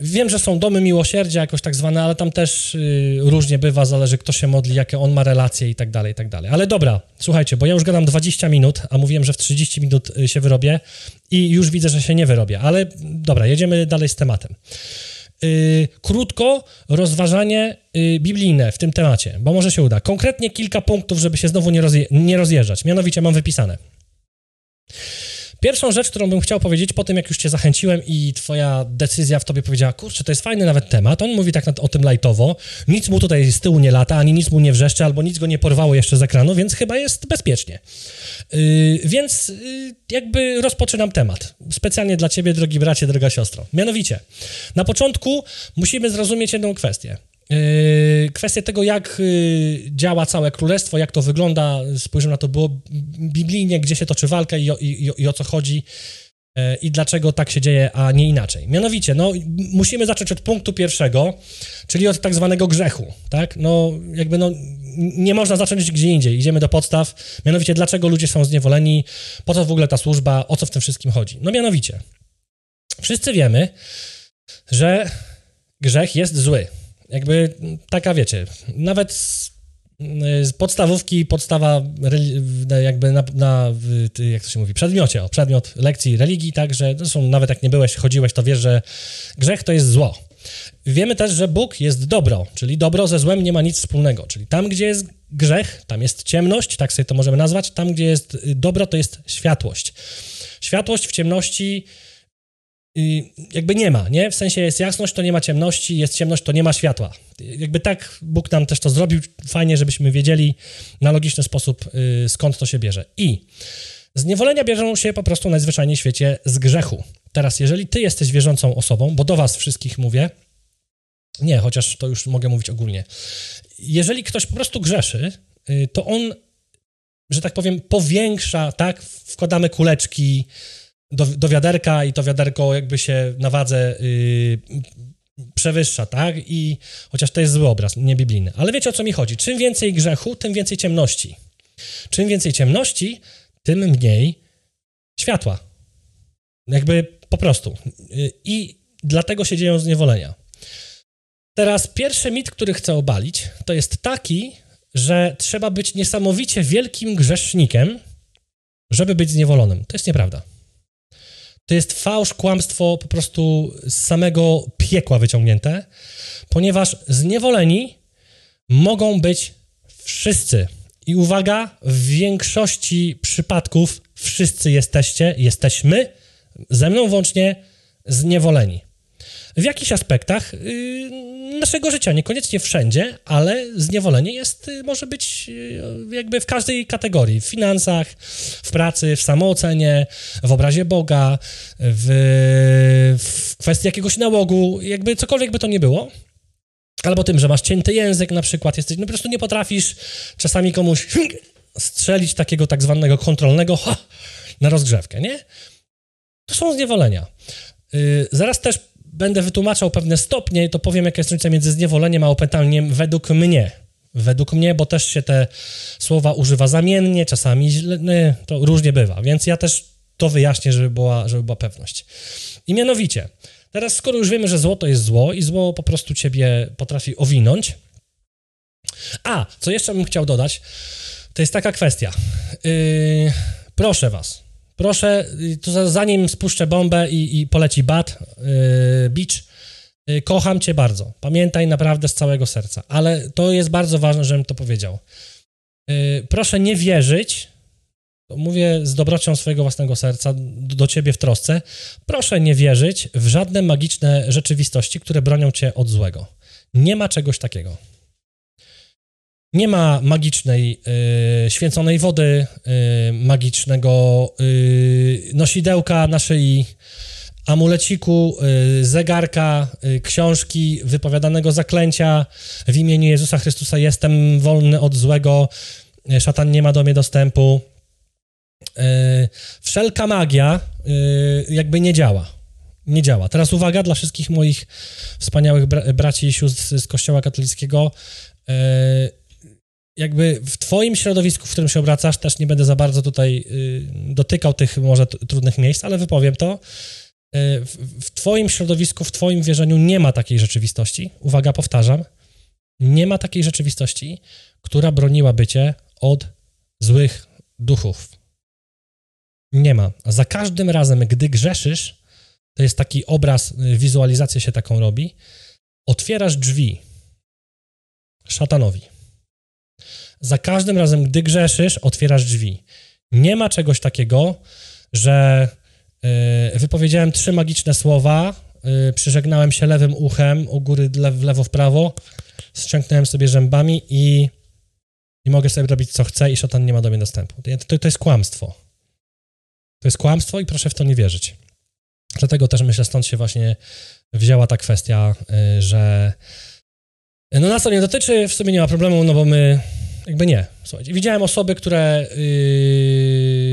Wiem, 0.00 0.30
że 0.30 0.38
są 0.38 0.58
domy 0.58 0.80
miłosierdzia 0.80 1.40
jakoś 1.40 1.60
tak 1.60 1.74
zwane, 1.74 2.02
ale 2.02 2.14
tam 2.14 2.32
też 2.32 2.74
y, 2.74 3.18
różnie 3.20 3.58
bywa, 3.58 3.84
zależy 3.84 4.18
kto 4.18 4.32
się 4.32 4.46
modli, 4.46 4.74
jakie 4.74 4.98
on 4.98 5.12
ma 5.12 5.22
relacje 5.22 5.70
i 5.70 5.74
tak 5.74 5.90
dalej, 5.90 6.12
i 6.12 6.14
tak 6.14 6.28
dalej. 6.28 6.50
Ale 6.50 6.66
dobra, 6.66 7.00
słuchajcie, 7.18 7.56
bo 7.56 7.66
ja 7.66 7.74
już 7.74 7.84
gadam 7.84 8.04
20 8.04 8.48
minut, 8.48 8.82
a 8.90 8.98
mówiłem, 8.98 9.24
że 9.24 9.32
w 9.32 9.36
30 9.36 9.80
minut 9.80 10.10
y, 10.18 10.28
się 10.28 10.40
wyrobię 10.40 10.80
i 11.30 11.50
już 11.50 11.70
widzę, 11.70 11.88
że 11.88 12.02
się 12.02 12.14
nie 12.14 12.26
wyrobię, 12.26 12.60
ale 12.60 12.86
dobra, 13.00 13.46
jedziemy 13.46 13.86
dalej 13.86 14.08
z 14.08 14.14
tematem. 14.14 14.54
Yy, 15.42 15.88
krótko 16.02 16.64
rozważanie 16.88 17.76
biblijne 18.20 18.72
w 18.72 18.78
tym 18.78 18.92
temacie, 18.92 19.38
bo 19.40 19.52
może 19.52 19.70
się 19.70 19.82
uda. 19.82 20.00
Konkretnie 20.00 20.50
kilka 20.50 20.80
punktów, 20.80 21.18
żeby 21.18 21.36
się 21.36 21.48
znowu 21.48 21.70
nie, 21.70 21.80
rozje 21.80 22.06
nie 22.10 22.36
rozjeżdżać. 22.36 22.84
Mianowicie 22.84 23.20
mam 23.20 23.34
wypisane. 23.34 23.78
Pierwszą 25.64 25.92
rzecz, 25.92 26.10
którą 26.10 26.30
bym 26.30 26.40
chciał 26.40 26.60
powiedzieć 26.60 26.92
po 26.92 27.04
tym, 27.04 27.16
jak 27.16 27.28
już 27.28 27.38
cię 27.38 27.48
zachęciłem 27.48 28.00
i 28.06 28.32
twoja 28.32 28.84
decyzja 28.88 29.38
w 29.38 29.44
tobie 29.44 29.62
powiedziała, 29.62 29.92
kurczę, 29.92 30.24
to 30.24 30.32
jest 30.32 30.42
fajny 30.42 30.64
nawet 30.64 30.88
temat, 30.88 31.22
on 31.22 31.30
mówi 31.30 31.52
tak 31.52 31.64
o 31.80 31.88
tym 31.88 32.02
lajtowo, 32.02 32.56
nic 32.88 33.08
mu 33.08 33.20
tutaj 33.20 33.52
z 33.52 33.60
tyłu 33.60 33.78
nie 33.78 33.90
lata, 33.90 34.16
ani 34.16 34.32
nic 34.32 34.50
mu 34.50 34.60
nie 34.60 34.72
wrzeszczy, 34.72 35.04
albo 35.04 35.22
nic 35.22 35.38
go 35.38 35.46
nie 35.46 35.58
porwało 35.58 35.94
jeszcze 35.94 36.16
z 36.16 36.22
ekranu, 36.22 36.54
więc 36.54 36.74
chyba 36.74 36.96
jest 36.96 37.26
bezpiecznie. 37.26 37.78
Yy, 38.52 39.00
więc 39.04 39.48
yy, 39.48 39.94
jakby 40.10 40.60
rozpoczynam 40.62 41.12
temat. 41.12 41.54
Specjalnie 41.72 42.16
dla 42.16 42.28
ciebie, 42.28 42.54
drogi 42.54 42.78
bracie, 42.78 43.06
droga 43.06 43.30
siostro. 43.30 43.66
Mianowicie, 43.72 44.20
na 44.74 44.84
początku 44.84 45.44
musimy 45.76 46.10
zrozumieć 46.10 46.52
jedną 46.52 46.74
kwestię. 46.74 47.16
Yy, 47.50 48.30
kwestię 48.34 48.62
tego, 48.62 48.82
jak 48.82 49.16
yy, 49.18 49.90
działa 49.90 50.26
całe 50.26 50.50
królestwo, 50.50 50.98
jak 50.98 51.12
to 51.12 51.22
wygląda, 51.22 51.80
spojrzymy 51.98 52.30
na 52.30 52.36
to 52.36 52.48
było 52.48 52.80
biblijnie, 53.18 53.80
gdzie 53.80 53.96
się 53.96 54.06
toczy 54.06 54.26
walka 54.26 54.56
i, 54.56 54.70
i, 54.80 55.10
i 55.18 55.28
o 55.28 55.32
co 55.32 55.44
chodzi 55.44 55.82
yy, 56.56 56.74
i 56.82 56.90
dlaczego 56.90 57.32
tak 57.32 57.50
się 57.50 57.60
dzieje, 57.60 57.90
a 57.92 58.12
nie 58.12 58.28
inaczej. 58.28 58.68
Mianowicie, 58.68 59.14
no, 59.14 59.32
musimy 59.56 60.06
zacząć 60.06 60.32
od 60.32 60.40
punktu 60.40 60.72
pierwszego, 60.72 61.34
czyli 61.86 62.08
od 62.08 62.20
tak 62.20 62.34
zwanego 62.34 62.66
grzechu, 62.66 63.12
tak? 63.30 63.56
No, 63.56 63.92
jakby, 64.14 64.38
no, 64.38 64.50
nie 64.96 65.34
można 65.34 65.56
zacząć 65.56 65.90
gdzie 65.90 66.08
indziej, 66.08 66.38
idziemy 66.38 66.60
do 66.60 66.68
podstaw, 66.68 67.40
mianowicie, 67.46 67.74
dlaczego 67.74 68.08
ludzie 68.08 68.28
są 68.28 68.44
zniewoleni, 68.44 69.04
po 69.44 69.54
co 69.54 69.64
w 69.64 69.70
ogóle 69.70 69.88
ta 69.88 69.96
służba, 69.96 70.44
o 70.48 70.56
co 70.56 70.66
w 70.66 70.70
tym 70.70 70.82
wszystkim 70.82 71.12
chodzi. 71.12 71.38
No, 71.40 71.50
mianowicie, 71.50 71.98
wszyscy 73.02 73.32
wiemy, 73.32 73.68
że 74.70 75.10
grzech 75.80 76.16
jest 76.16 76.36
zły, 76.36 76.66
jakby 77.08 77.54
taka, 77.90 78.14
wiecie, 78.14 78.46
nawet 78.76 79.12
z, 79.12 79.54
podstawówki, 80.58 81.26
podstawa 81.26 81.82
jakby 82.82 83.12
na, 83.12 83.24
na, 83.34 83.72
jak 84.32 84.42
to 84.42 84.48
się 84.48 84.60
mówi, 84.60 84.74
przedmiocie, 84.74 85.22
o, 85.22 85.28
przedmiot 85.28 85.76
lekcji 85.76 86.16
religii, 86.16 86.52
tak, 86.52 86.74
że 86.74 86.94
zresztą 86.96 87.22
nawet 87.22 87.50
jak 87.50 87.62
nie 87.62 87.70
byłeś, 87.70 87.94
chodziłeś, 87.94 88.32
to 88.32 88.42
wiesz, 88.42 88.58
że 88.58 88.82
grzech 89.38 89.62
to 89.62 89.72
jest 89.72 89.90
zło. 89.90 90.18
Wiemy 90.86 91.16
też, 91.16 91.32
że 91.32 91.48
Bóg 91.48 91.80
jest 91.80 92.06
dobro, 92.06 92.46
czyli 92.54 92.78
dobro 92.78 93.06
ze 93.06 93.18
złem 93.18 93.42
nie 93.42 93.52
ma 93.52 93.62
nic 93.62 93.78
wspólnego, 93.78 94.26
czyli 94.26 94.46
tam, 94.46 94.68
gdzie 94.68 94.86
jest 94.86 95.06
grzech, 95.30 95.82
tam 95.86 96.02
jest 96.02 96.22
ciemność, 96.22 96.76
tak 96.76 96.92
sobie 96.92 97.04
to 97.04 97.14
możemy 97.14 97.36
nazwać, 97.36 97.70
tam, 97.70 97.92
gdzie 97.92 98.04
jest 98.04 98.38
dobro, 98.46 98.86
to 98.86 98.96
jest 98.96 99.18
światłość. 99.26 99.94
Światłość 100.60 101.06
w 101.06 101.12
ciemności 101.12 101.86
jakby 103.52 103.74
nie 103.74 103.90
ma, 103.90 104.08
nie? 104.08 104.30
W 104.30 104.34
sensie 104.34 104.60
jest 104.60 104.80
jasność, 104.80 105.14
to 105.14 105.22
nie 105.22 105.32
ma 105.32 105.40
ciemności, 105.40 105.98
jest 105.98 106.14
ciemność, 106.14 106.42
to 106.42 106.52
nie 106.52 106.62
ma 106.62 106.72
światła. 106.72 107.12
Jakby 107.40 107.80
tak 107.80 108.18
Bóg 108.22 108.52
nam 108.52 108.66
też 108.66 108.80
to 108.80 108.90
zrobił, 108.90 109.20
fajnie, 109.46 109.76
żebyśmy 109.76 110.10
wiedzieli 110.10 110.54
na 111.00 111.12
logiczny 111.12 111.44
sposób, 111.44 111.90
y, 112.24 112.28
skąd 112.28 112.58
to 112.58 112.66
się 112.66 112.78
bierze. 112.78 113.04
I 113.16 113.46
zniewolenia 114.14 114.64
bierzą 114.64 114.96
się 114.96 115.12
po 115.12 115.22
prostu 115.22 115.50
najzwyczajniej 115.50 115.96
w 115.96 116.00
świecie 116.00 116.38
z 116.44 116.58
grzechu. 116.58 117.04
Teraz, 117.32 117.60
jeżeli 117.60 117.86
ty 117.86 118.00
jesteś 118.00 118.32
wierzącą 118.32 118.74
osobą, 118.74 119.16
bo 119.16 119.24
do 119.24 119.36
was 119.36 119.56
wszystkich 119.56 119.98
mówię, 119.98 120.30
nie, 121.40 121.58
chociaż 121.58 121.96
to 121.96 122.08
już 122.08 122.26
mogę 122.26 122.48
mówić 122.48 122.70
ogólnie. 122.70 123.04
Jeżeli 123.78 124.24
ktoś 124.24 124.46
po 124.46 124.54
prostu 124.54 124.80
grzeszy, 124.80 125.32
y, 125.70 125.88
to 125.92 126.06
on, 126.06 126.34
że 127.30 127.40
tak 127.40 127.54
powiem, 127.54 127.80
powiększa, 127.80 128.72
tak? 128.72 129.02
Wkładamy 129.02 129.68
kuleczki 129.68 130.46
do, 131.14 131.26
do 131.26 131.48
wiaderka 131.48 132.04
i 132.04 132.12
to 132.12 132.22
wiaderko 132.22 132.74
jakby 132.74 132.98
się 132.98 133.34
na 133.38 133.50
wadze 133.50 133.96
yy, 134.00 134.58
przewyższa, 135.54 136.06
tak? 136.06 136.36
I 136.46 136.78
chociaż 137.10 137.30
to 137.30 137.40
jest 137.40 137.52
zły 137.52 137.68
obraz, 137.68 137.96
nie 137.96 138.16
biblijny. 138.16 138.52
Ale 138.56 138.72
wiecie 138.72 138.90
o 138.90 138.92
co 138.92 139.04
mi 139.04 139.12
chodzi? 139.12 139.36
Czym 139.36 139.58
więcej 139.58 139.92
grzechu, 139.92 140.36
tym 140.36 140.52
więcej 140.52 140.76
ciemności. 140.76 141.36
Czym 142.10 142.28
więcej 142.28 142.52
ciemności, 142.52 143.20
tym 143.62 143.78
mniej 143.78 144.38
światła. 145.20 145.58
Jakby 146.68 147.18
po 147.28 147.38
prostu. 147.38 147.74
Y, 148.10 148.32
I 148.44 148.78
dlatego 149.02 149.44
się 149.44 149.56
dzieją 149.56 149.78
zniewolenia. 149.78 150.34
Teraz 151.56 151.86
pierwszy 151.86 152.30
mit, 152.30 152.50
który 152.50 152.74
chcę 152.74 152.94
obalić, 152.94 153.48
to 153.64 153.72
jest 153.72 154.02
taki, 154.02 154.52
że 154.94 155.36
trzeba 155.38 155.70
być 155.70 155.94
niesamowicie 155.94 156.62
wielkim 156.62 157.14
grzesznikiem, 157.14 158.00
żeby 158.90 159.14
być 159.14 159.30
zniewolonym. 159.30 159.84
To 159.84 159.94
jest 159.94 160.06
nieprawda. 160.06 160.42
To 161.66 161.74
jest 161.74 161.92
fałsz, 161.92 162.34
kłamstwo 162.34 162.98
po 162.98 163.08
prostu 163.08 163.72
z 163.86 163.94
samego 163.94 164.64
piekła 164.76 165.18
wyciągnięte, 165.18 165.84
ponieważ 166.48 166.96
zniewoleni 167.08 167.98
mogą 168.68 169.20
być 169.20 169.54
wszyscy. 170.04 170.66
I 171.06 171.16
uwaga, 171.16 171.78
w 171.82 172.06
większości 172.06 173.18
przypadków 173.22 174.00
wszyscy 174.14 174.70
jesteście, 174.70 175.34
jesteśmy, 175.38 176.12
ze 176.70 176.90
mną 176.90 177.08
włącznie, 177.08 177.64
zniewoleni. 178.06 178.83
W 179.56 179.64
jakichś 179.64 179.92
aspektach 179.92 180.52
yy, 180.52 181.58
naszego 181.60 181.90
życia, 181.90 182.12
niekoniecznie 182.12 182.60
wszędzie, 182.60 183.18
ale 183.24 183.64
zniewolenie 183.76 184.32
jest, 184.32 184.66
yy, 184.66 184.82
może 184.82 185.06
być 185.06 185.48
yy, 185.48 186.16
jakby 186.16 186.40
w 186.40 186.46
każdej 186.46 186.86
kategorii, 186.86 187.40
w 187.40 187.44
finansach, 187.44 188.06
w 188.62 188.70
pracy, 188.70 189.16
w 189.16 189.22
samoocenie, 189.22 190.06
w 190.42 190.52
obrazie 190.52 190.84
Boga, 190.84 191.38
w, 191.78 192.06
w 193.18 193.56
kwestii 193.56 193.88
jakiegoś 193.88 194.16
nałogu, 194.16 194.80
jakby 194.82 195.16
cokolwiek 195.16 195.50
by 195.50 195.58
to 195.58 195.66
nie 195.66 195.80
było. 195.80 196.10
Albo 197.02 197.24
tym, 197.24 197.38
że 197.38 197.48
masz 197.48 197.60
cięty 197.60 197.94
język 197.94 198.30
na 198.30 198.42
przykład, 198.42 198.76
jesteś, 198.76 198.98
no 198.98 199.02
po 199.06 199.08
prostu 199.08 199.28
nie 199.28 199.38
potrafisz 199.38 199.96
czasami 200.36 200.72
komuś 200.72 201.06
strzelić 201.78 202.34
takiego 202.34 202.66
tak 202.66 202.82
zwanego 202.82 203.18
kontrolnego 203.18 203.76
ha, 203.76 203.96
na 204.60 204.68
rozgrzewkę, 204.68 205.20
nie? 205.20 205.44
To 206.46 206.54
są 206.54 206.72
zniewolenia. 206.72 207.26
Yy, 207.92 208.28
zaraz 208.32 208.60
też 208.60 208.78
będę 209.14 209.42
wytłumaczał 209.42 209.90
pewne 209.90 210.16
stopnie, 210.16 210.68
to 210.68 210.78
powiem, 210.78 211.04
jaka 211.04 211.20
jest 211.20 211.30
różnica 211.30 211.50
między 211.50 211.72
zniewoleniem 211.72 212.24
a 212.24 212.28
opętaniem 212.28 212.94
według 212.94 213.30
mnie. 213.30 213.70
Według 214.14 214.52
mnie, 214.52 214.74
bo 214.74 214.86
też 214.86 215.04
się 215.08 215.22
te 215.22 215.46
słowa 215.98 216.32
używa 216.32 216.68
zamiennie, 216.68 217.26
czasami 217.26 217.70
źle, 217.70 217.98
no, 218.00 218.12
to 218.46 218.58
różnie 218.58 218.92
bywa, 218.92 219.22
więc 219.22 219.46
ja 219.46 219.56
też 219.56 219.84
to 220.16 220.28
wyjaśnię, 220.28 220.72
żeby 220.72 220.90
była, 220.90 221.28
żeby 221.28 221.42
była 221.42 221.56
pewność. 221.56 222.06
I 222.66 222.74
mianowicie, 222.74 223.28
teraz 223.72 223.94
skoro 223.94 224.18
już 224.18 224.30
wiemy, 224.30 224.48
że 224.48 224.58
zło 224.58 224.76
to 224.76 224.86
jest 224.86 225.04
zło 225.04 225.32
i 225.32 225.42
zło 225.42 225.72
po 225.72 225.82
prostu 225.82 226.14
ciebie 226.14 226.68
potrafi 226.76 227.16
owinąć, 227.16 227.74
a, 229.24 229.46
co 229.60 229.70
jeszcze 229.70 229.94
bym 229.94 230.04
chciał 230.04 230.26
dodać, 230.26 230.60
to 231.32 231.42
jest 231.42 231.52
taka 231.52 231.72
kwestia. 231.72 232.12
Yy, 232.64 233.32
proszę 233.74 234.10
was, 234.10 234.43
Proszę, 234.76 235.26
y, 235.40 235.56
to 235.56 235.90
zanim 235.90 236.28
spuszczę 236.28 236.66
bombę 236.66 237.10
i, 237.10 237.40
i 237.40 237.46
poleci 237.46 237.82
bat, 237.82 238.18
yy, 238.38 239.10
beach, 239.10 239.44
yy, 240.06 240.22
kocham 240.22 240.60
cię 240.60 240.74
bardzo. 240.74 241.12
Pamiętaj 241.20 241.66
naprawdę 241.66 242.08
z 242.08 242.14
całego 242.14 242.46
serca. 242.46 242.82
Ale 242.88 243.30
to 243.30 243.52
jest 243.52 243.70
bardzo 243.70 243.98
ważne, 243.98 244.24
żebym 244.24 244.44
to 244.44 244.54
powiedział. 244.54 244.98
Yy, 245.88 246.26
proszę 246.28 246.60
nie 246.60 246.76
wierzyć, 246.76 247.48
mówię 248.36 248.80
z 248.82 248.94
dobrocią 248.94 249.36
swojego 249.36 249.62
własnego 249.62 249.96
serca 249.96 250.32
do, 250.32 250.76
do 250.76 250.86
ciebie 250.86 251.12
w 251.12 251.18
trosce, 251.18 251.62
proszę 252.06 252.40
nie 252.40 252.54
wierzyć 252.54 253.08
w 253.14 253.26
żadne 253.26 253.62
magiczne 253.62 254.32
rzeczywistości, 254.32 255.00
które 255.00 255.22
bronią 255.22 255.50
cię 255.50 255.74
od 255.74 255.88
złego. 255.88 256.26
Nie 256.74 256.96
ma 256.96 257.08
czegoś 257.08 257.38
takiego. 257.38 257.76
Nie 259.54 259.68
ma 259.68 260.00
magicznej, 260.02 260.80
y, 261.46 261.50
święconej 261.50 261.98
wody, 261.98 262.46
y, 263.08 263.12
magicznego 263.12 264.34
y, 264.40 265.30
nosidełka 265.34 266.06
na 266.06 266.18
szyi, 266.18 266.66
amuleciku, 267.46 268.36
zegarka, 268.82 269.68
książki, 270.02 270.80
wypowiadanego 270.84 271.52
zaklęcia. 271.52 272.26
W 272.68 272.76
imieniu 272.76 273.08
Jezusa 273.08 273.38
Chrystusa 273.38 273.78
jestem 273.78 274.40
wolny 274.40 274.80
od 274.80 274.94
złego, 274.94 275.48
szatan 276.20 276.50
nie 276.50 276.62
ma 276.62 276.72
do 276.72 276.82
mnie 276.82 276.94
dostępu. 276.94 277.60
Wszelka 279.60 280.06
magia 280.06 280.60
jakby 281.48 281.80
nie 281.80 281.92
działa. 281.92 282.28
Nie 282.86 283.02
działa. 283.02 283.28
Teraz 283.28 283.52
uwaga 283.52 283.82
dla 283.82 283.94
wszystkich 283.94 284.30
moich 284.30 284.66
wspaniałych 285.18 285.66
bra 285.66 285.92
braci 285.92 286.26
i 286.26 286.32
sióstr 286.32 286.78
z 286.78 286.86
Kościoła 286.86 287.20
katolickiego 287.20 287.90
jakby 289.96 290.40
w 290.46 290.58
twoim 290.58 290.96
środowisku, 290.96 291.46
w 291.46 291.50
którym 291.50 291.68
się 291.68 291.80
obracasz, 291.80 292.18
też 292.18 292.38
nie 292.38 292.46
będę 292.46 292.64
za 292.64 292.76
bardzo 292.76 293.02
tutaj 293.02 293.44
y, 293.50 293.86
dotykał 294.14 294.54
tych 294.54 294.78
może 294.78 295.06
trudnych 295.06 295.58
miejsc, 295.58 295.84
ale 295.84 295.98
wypowiem 295.98 296.36
to. 296.36 296.54
Y, 296.54 297.64
w, 298.00 298.10
twoim 298.14 298.48
środowisku, 298.48 299.04
w 299.04 299.12
twoim 299.12 299.42
wierzeniu 299.42 299.76
nie 299.76 300.00
ma 300.00 300.12
takiej 300.12 300.38
rzeczywistości. 300.38 301.10
Uwaga, 301.20 301.52
powtarzam. 301.52 302.04
Nie 302.80 303.06
ma 303.06 303.18
takiej 303.18 303.44
rzeczywistości, 303.44 304.20
która 304.60 304.92
broniłaby 304.92 305.46
cię 305.46 305.74
od 306.00 306.26
złych 306.80 307.26
duchów. 307.58 308.08
Nie 309.52 309.74
ma. 309.74 309.90
Za 310.06 310.24
każdym 310.24 310.70
razem, 310.70 311.00
gdy 311.00 311.28
grzeszysz, 311.28 312.02
to 312.56 312.62
jest 312.62 312.78
taki 312.78 313.06
obraz, 313.06 313.52
y, 313.52 313.76
wizualizacja 313.76 314.40
się 314.40 314.52
taką 314.52 314.80
robi, 314.80 315.14
otwierasz 315.86 316.36
drzwi 316.36 316.80
szatanowi 318.28 318.93
za 320.20 320.38
każdym 320.38 320.78
razem, 320.78 321.04
gdy 321.04 321.22
grzeszysz, 321.22 321.78
otwierasz 321.78 322.24
drzwi. 322.24 322.64
Nie 323.12 323.36
ma 323.36 323.48
czegoś 323.48 323.80
takiego, 323.80 324.40
że 324.92 325.48
yy, 326.02 326.58
wypowiedziałem 326.58 327.12
trzy 327.12 327.32
magiczne 327.32 327.74
słowa, 327.74 328.34
yy, 328.64 328.92
przyżegnałem 328.92 329.52
się 329.52 329.66
lewym 329.66 329.94
uchem, 329.94 330.48
u 330.48 330.60
góry 330.60 330.90
w 331.12 331.22
lewo, 331.22 331.44
w 331.44 331.50
prawo, 331.50 331.94
strzęknąłem 332.54 333.06
sobie 333.06 333.28
zębami 333.28 333.82
i, 333.88 334.28
i 335.24 335.30
mogę 335.30 335.48
sobie 335.48 335.66
robić 335.66 335.92
co 335.92 336.04
chcę 336.04 336.30
i 336.30 336.36
szatan 336.36 336.66
nie 336.66 336.72
ma 336.72 336.80
do 336.80 336.90
mnie 336.90 336.98
dostępu. 336.98 337.42
To, 337.66 337.78
to 337.78 337.88
jest 337.88 337.98
kłamstwo. 337.98 338.46
To 339.82 339.88
jest 339.88 339.98
kłamstwo 339.98 340.40
i 340.40 340.46
proszę 340.46 340.70
w 340.70 340.74
to 340.74 340.84
nie 340.84 340.94
wierzyć. 340.94 341.36
Dlatego 342.18 342.48
też 342.48 342.62
myślę, 342.62 342.84
stąd 342.84 343.06
się 343.06 343.16
właśnie 343.16 343.56
wzięła 344.12 344.46
ta 344.46 344.56
kwestia, 344.56 345.14
yy, 345.30 345.62
że 345.62 346.12
no 347.40 347.48
nas 347.48 347.62
to 347.62 347.70
nie 347.70 347.80
dotyczy, 347.80 348.28
w 348.28 348.34
sumie 348.34 348.52
nie 348.52 348.60
ma 348.60 348.68
problemu, 348.68 349.04
no 349.04 349.14
bo 349.14 349.24
my 349.24 349.60
jakby 350.06 350.26
nie. 350.26 350.46
Słuchajcie, 350.64 350.92
widziałem 350.92 351.22
osoby, 351.22 351.54
które 351.54 352.06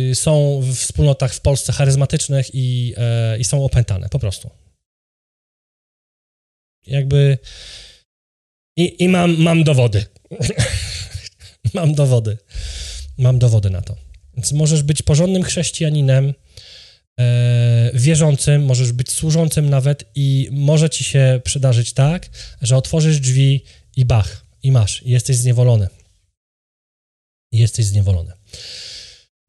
yy, 0.09 0.15
są 0.15 0.61
w 0.63 0.75
wspólnotach 0.75 1.33
w 1.33 1.41
Polsce 1.41 1.73
charyzmatycznych 1.73 2.55
i, 2.55 2.87
yy, 2.87 3.39
i 3.39 3.43
są 3.43 3.65
opętane, 3.65 4.09
po 4.09 4.19
prostu. 4.19 4.49
Jakby. 6.87 7.37
I, 8.77 9.03
i 9.03 9.09
mam, 9.09 9.37
mam 9.37 9.63
dowody. 9.63 10.05
mam 11.73 11.93
dowody. 11.95 12.37
Mam 13.17 13.39
dowody 13.39 13.69
na 13.69 13.81
to. 13.81 13.95
Więc 14.35 14.51
możesz 14.51 14.83
być 14.83 15.01
porządnym 15.01 15.43
chrześcijaninem, 15.43 16.33
wierzącym, 17.93 18.65
możesz 18.65 18.91
być 18.91 19.11
służącym 19.11 19.69
nawet 19.69 20.03
i 20.15 20.49
może 20.51 20.89
ci 20.89 21.03
się 21.03 21.41
przydarzyć 21.43 21.93
tak, 21.93 22.29
że 22.61 22.77
otworzysz 22.77 23.19
drzwi 23.19 23.63
i 23.95 24.05
bach, 24.05 24.45
i 24.63 24.71
masz, 24.71 25.03
i 25.03 25.11
jesteś 25.11 25.35
zniewolony 25.35 25.87
jesteś 27.51 27.85
zniewolony. 27.85 28.31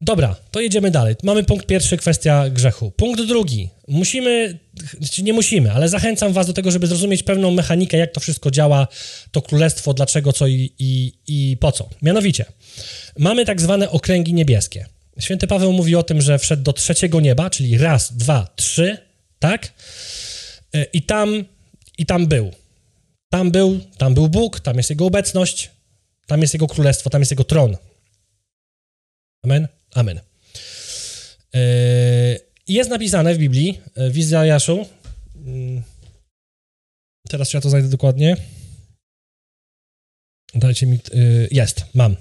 Dobra, 0.01 0.35
to 0.51 0.61
jedziemy 0.61 0.91
dalej. 0.91 1.15
Mamy 1.23 1.43
punkt 1.43 1.65
pierwszy, 1.65 1.97
kwestia 1.97 2.49
grzechu. 2.49 2.91
Punkt 2.91 3.21
drugi. 3.21 3.69
Musimy, 3.87 4.59
znaczy 4.99 5.23
nie 5.23 5.33
musimy, 5.33 5.71
ale 5.71 5.89
zachęcam 5.89 6.33
was 6.33 6.47
do 6.47 6.53
tego, 6.53 6.71
żeby 6.71 6.87
zrozumieć 6.87 7.23
pewną 7.23 7.51
mechanikę, 7.51 7.97
jak 7.97 8.11
to 8.11 8.19
wszystko 8.19 8.51
działa, 8.51 8.87
to 9.31 9.41
królestwo, 9.41 9.93
dlaczego, 9.93 10.33
co 10.33 10.47
i, 10.47 10.73
i, 10.79 11.13
i 11.27 11.57
po 11.57 11.71
co. 11.71 11.89
Mianowicie, 12.01 12.45
mamy 13.17 13.45
tak 13.45 13.61
zwane 13.61 13.89
okręgi 13.89 14.33
niebieskie. 14.33 14.85
Święty 15.19 15.47
Paweł 15.47 15.73
mówi 15.73 15.95
o 15.95 16.03
tym, 16.03 16.21
że 16.21 16.39
wszedł 16.39 16.63
do 16.63 16.73
trzeciego 16.73 17.21
nieba, 17.21 17.49
czyli 17.49 17.77
raz, 17.77 18.13
dwa, 18.13 18.53
trzy, 18.55 18.97
tak? 19.39 19.73
E, 20.73 20.83
I 20.83 21.01
tam, 21.01 21.45
i 21.97 22.05
tam 22.05 22.27
był. 22.27 22.51
Tam 23.29 23.51
był, 23.51 23.79
tam 23.97 24.13
był 24.13 24.29
Bóg, 24.29 24.59
tam 24.59 24.77
jest 24.77 24.89
Jego 24.89 25.05
obecność, 25.05 25.71
tam 26.27 26.41
jest 26.41 26.53
Jego 26.53 26.67
królestwo, 26.67 27.09
tam 27.09 27.21
jest 27.21 27.31
Jego 27.31 27.43
tron. 27.43 27.77
Amen? 29.43 29.67
Amen. 29.93 30.19
I 32.67 32.73
jest 32.73 32.89
napisane 32.89 33.35
w 33.35 33.37
Biblii, 33.37 33.81
e, 33.95 34.09
w 34.09 34.17
Izajaszu, 34.17 34.85
mm, 35.35 35.83
teraz 37.29 37.53
ja 37.53 37.61
to 37.61 37.69
znajdę 37.69 37.89
dokładnie, 37.89 38.37
dajcie 40.55 40.87
mi, 40.87 40.99
jest, 41.51 41.85
mam. 41.93 42.15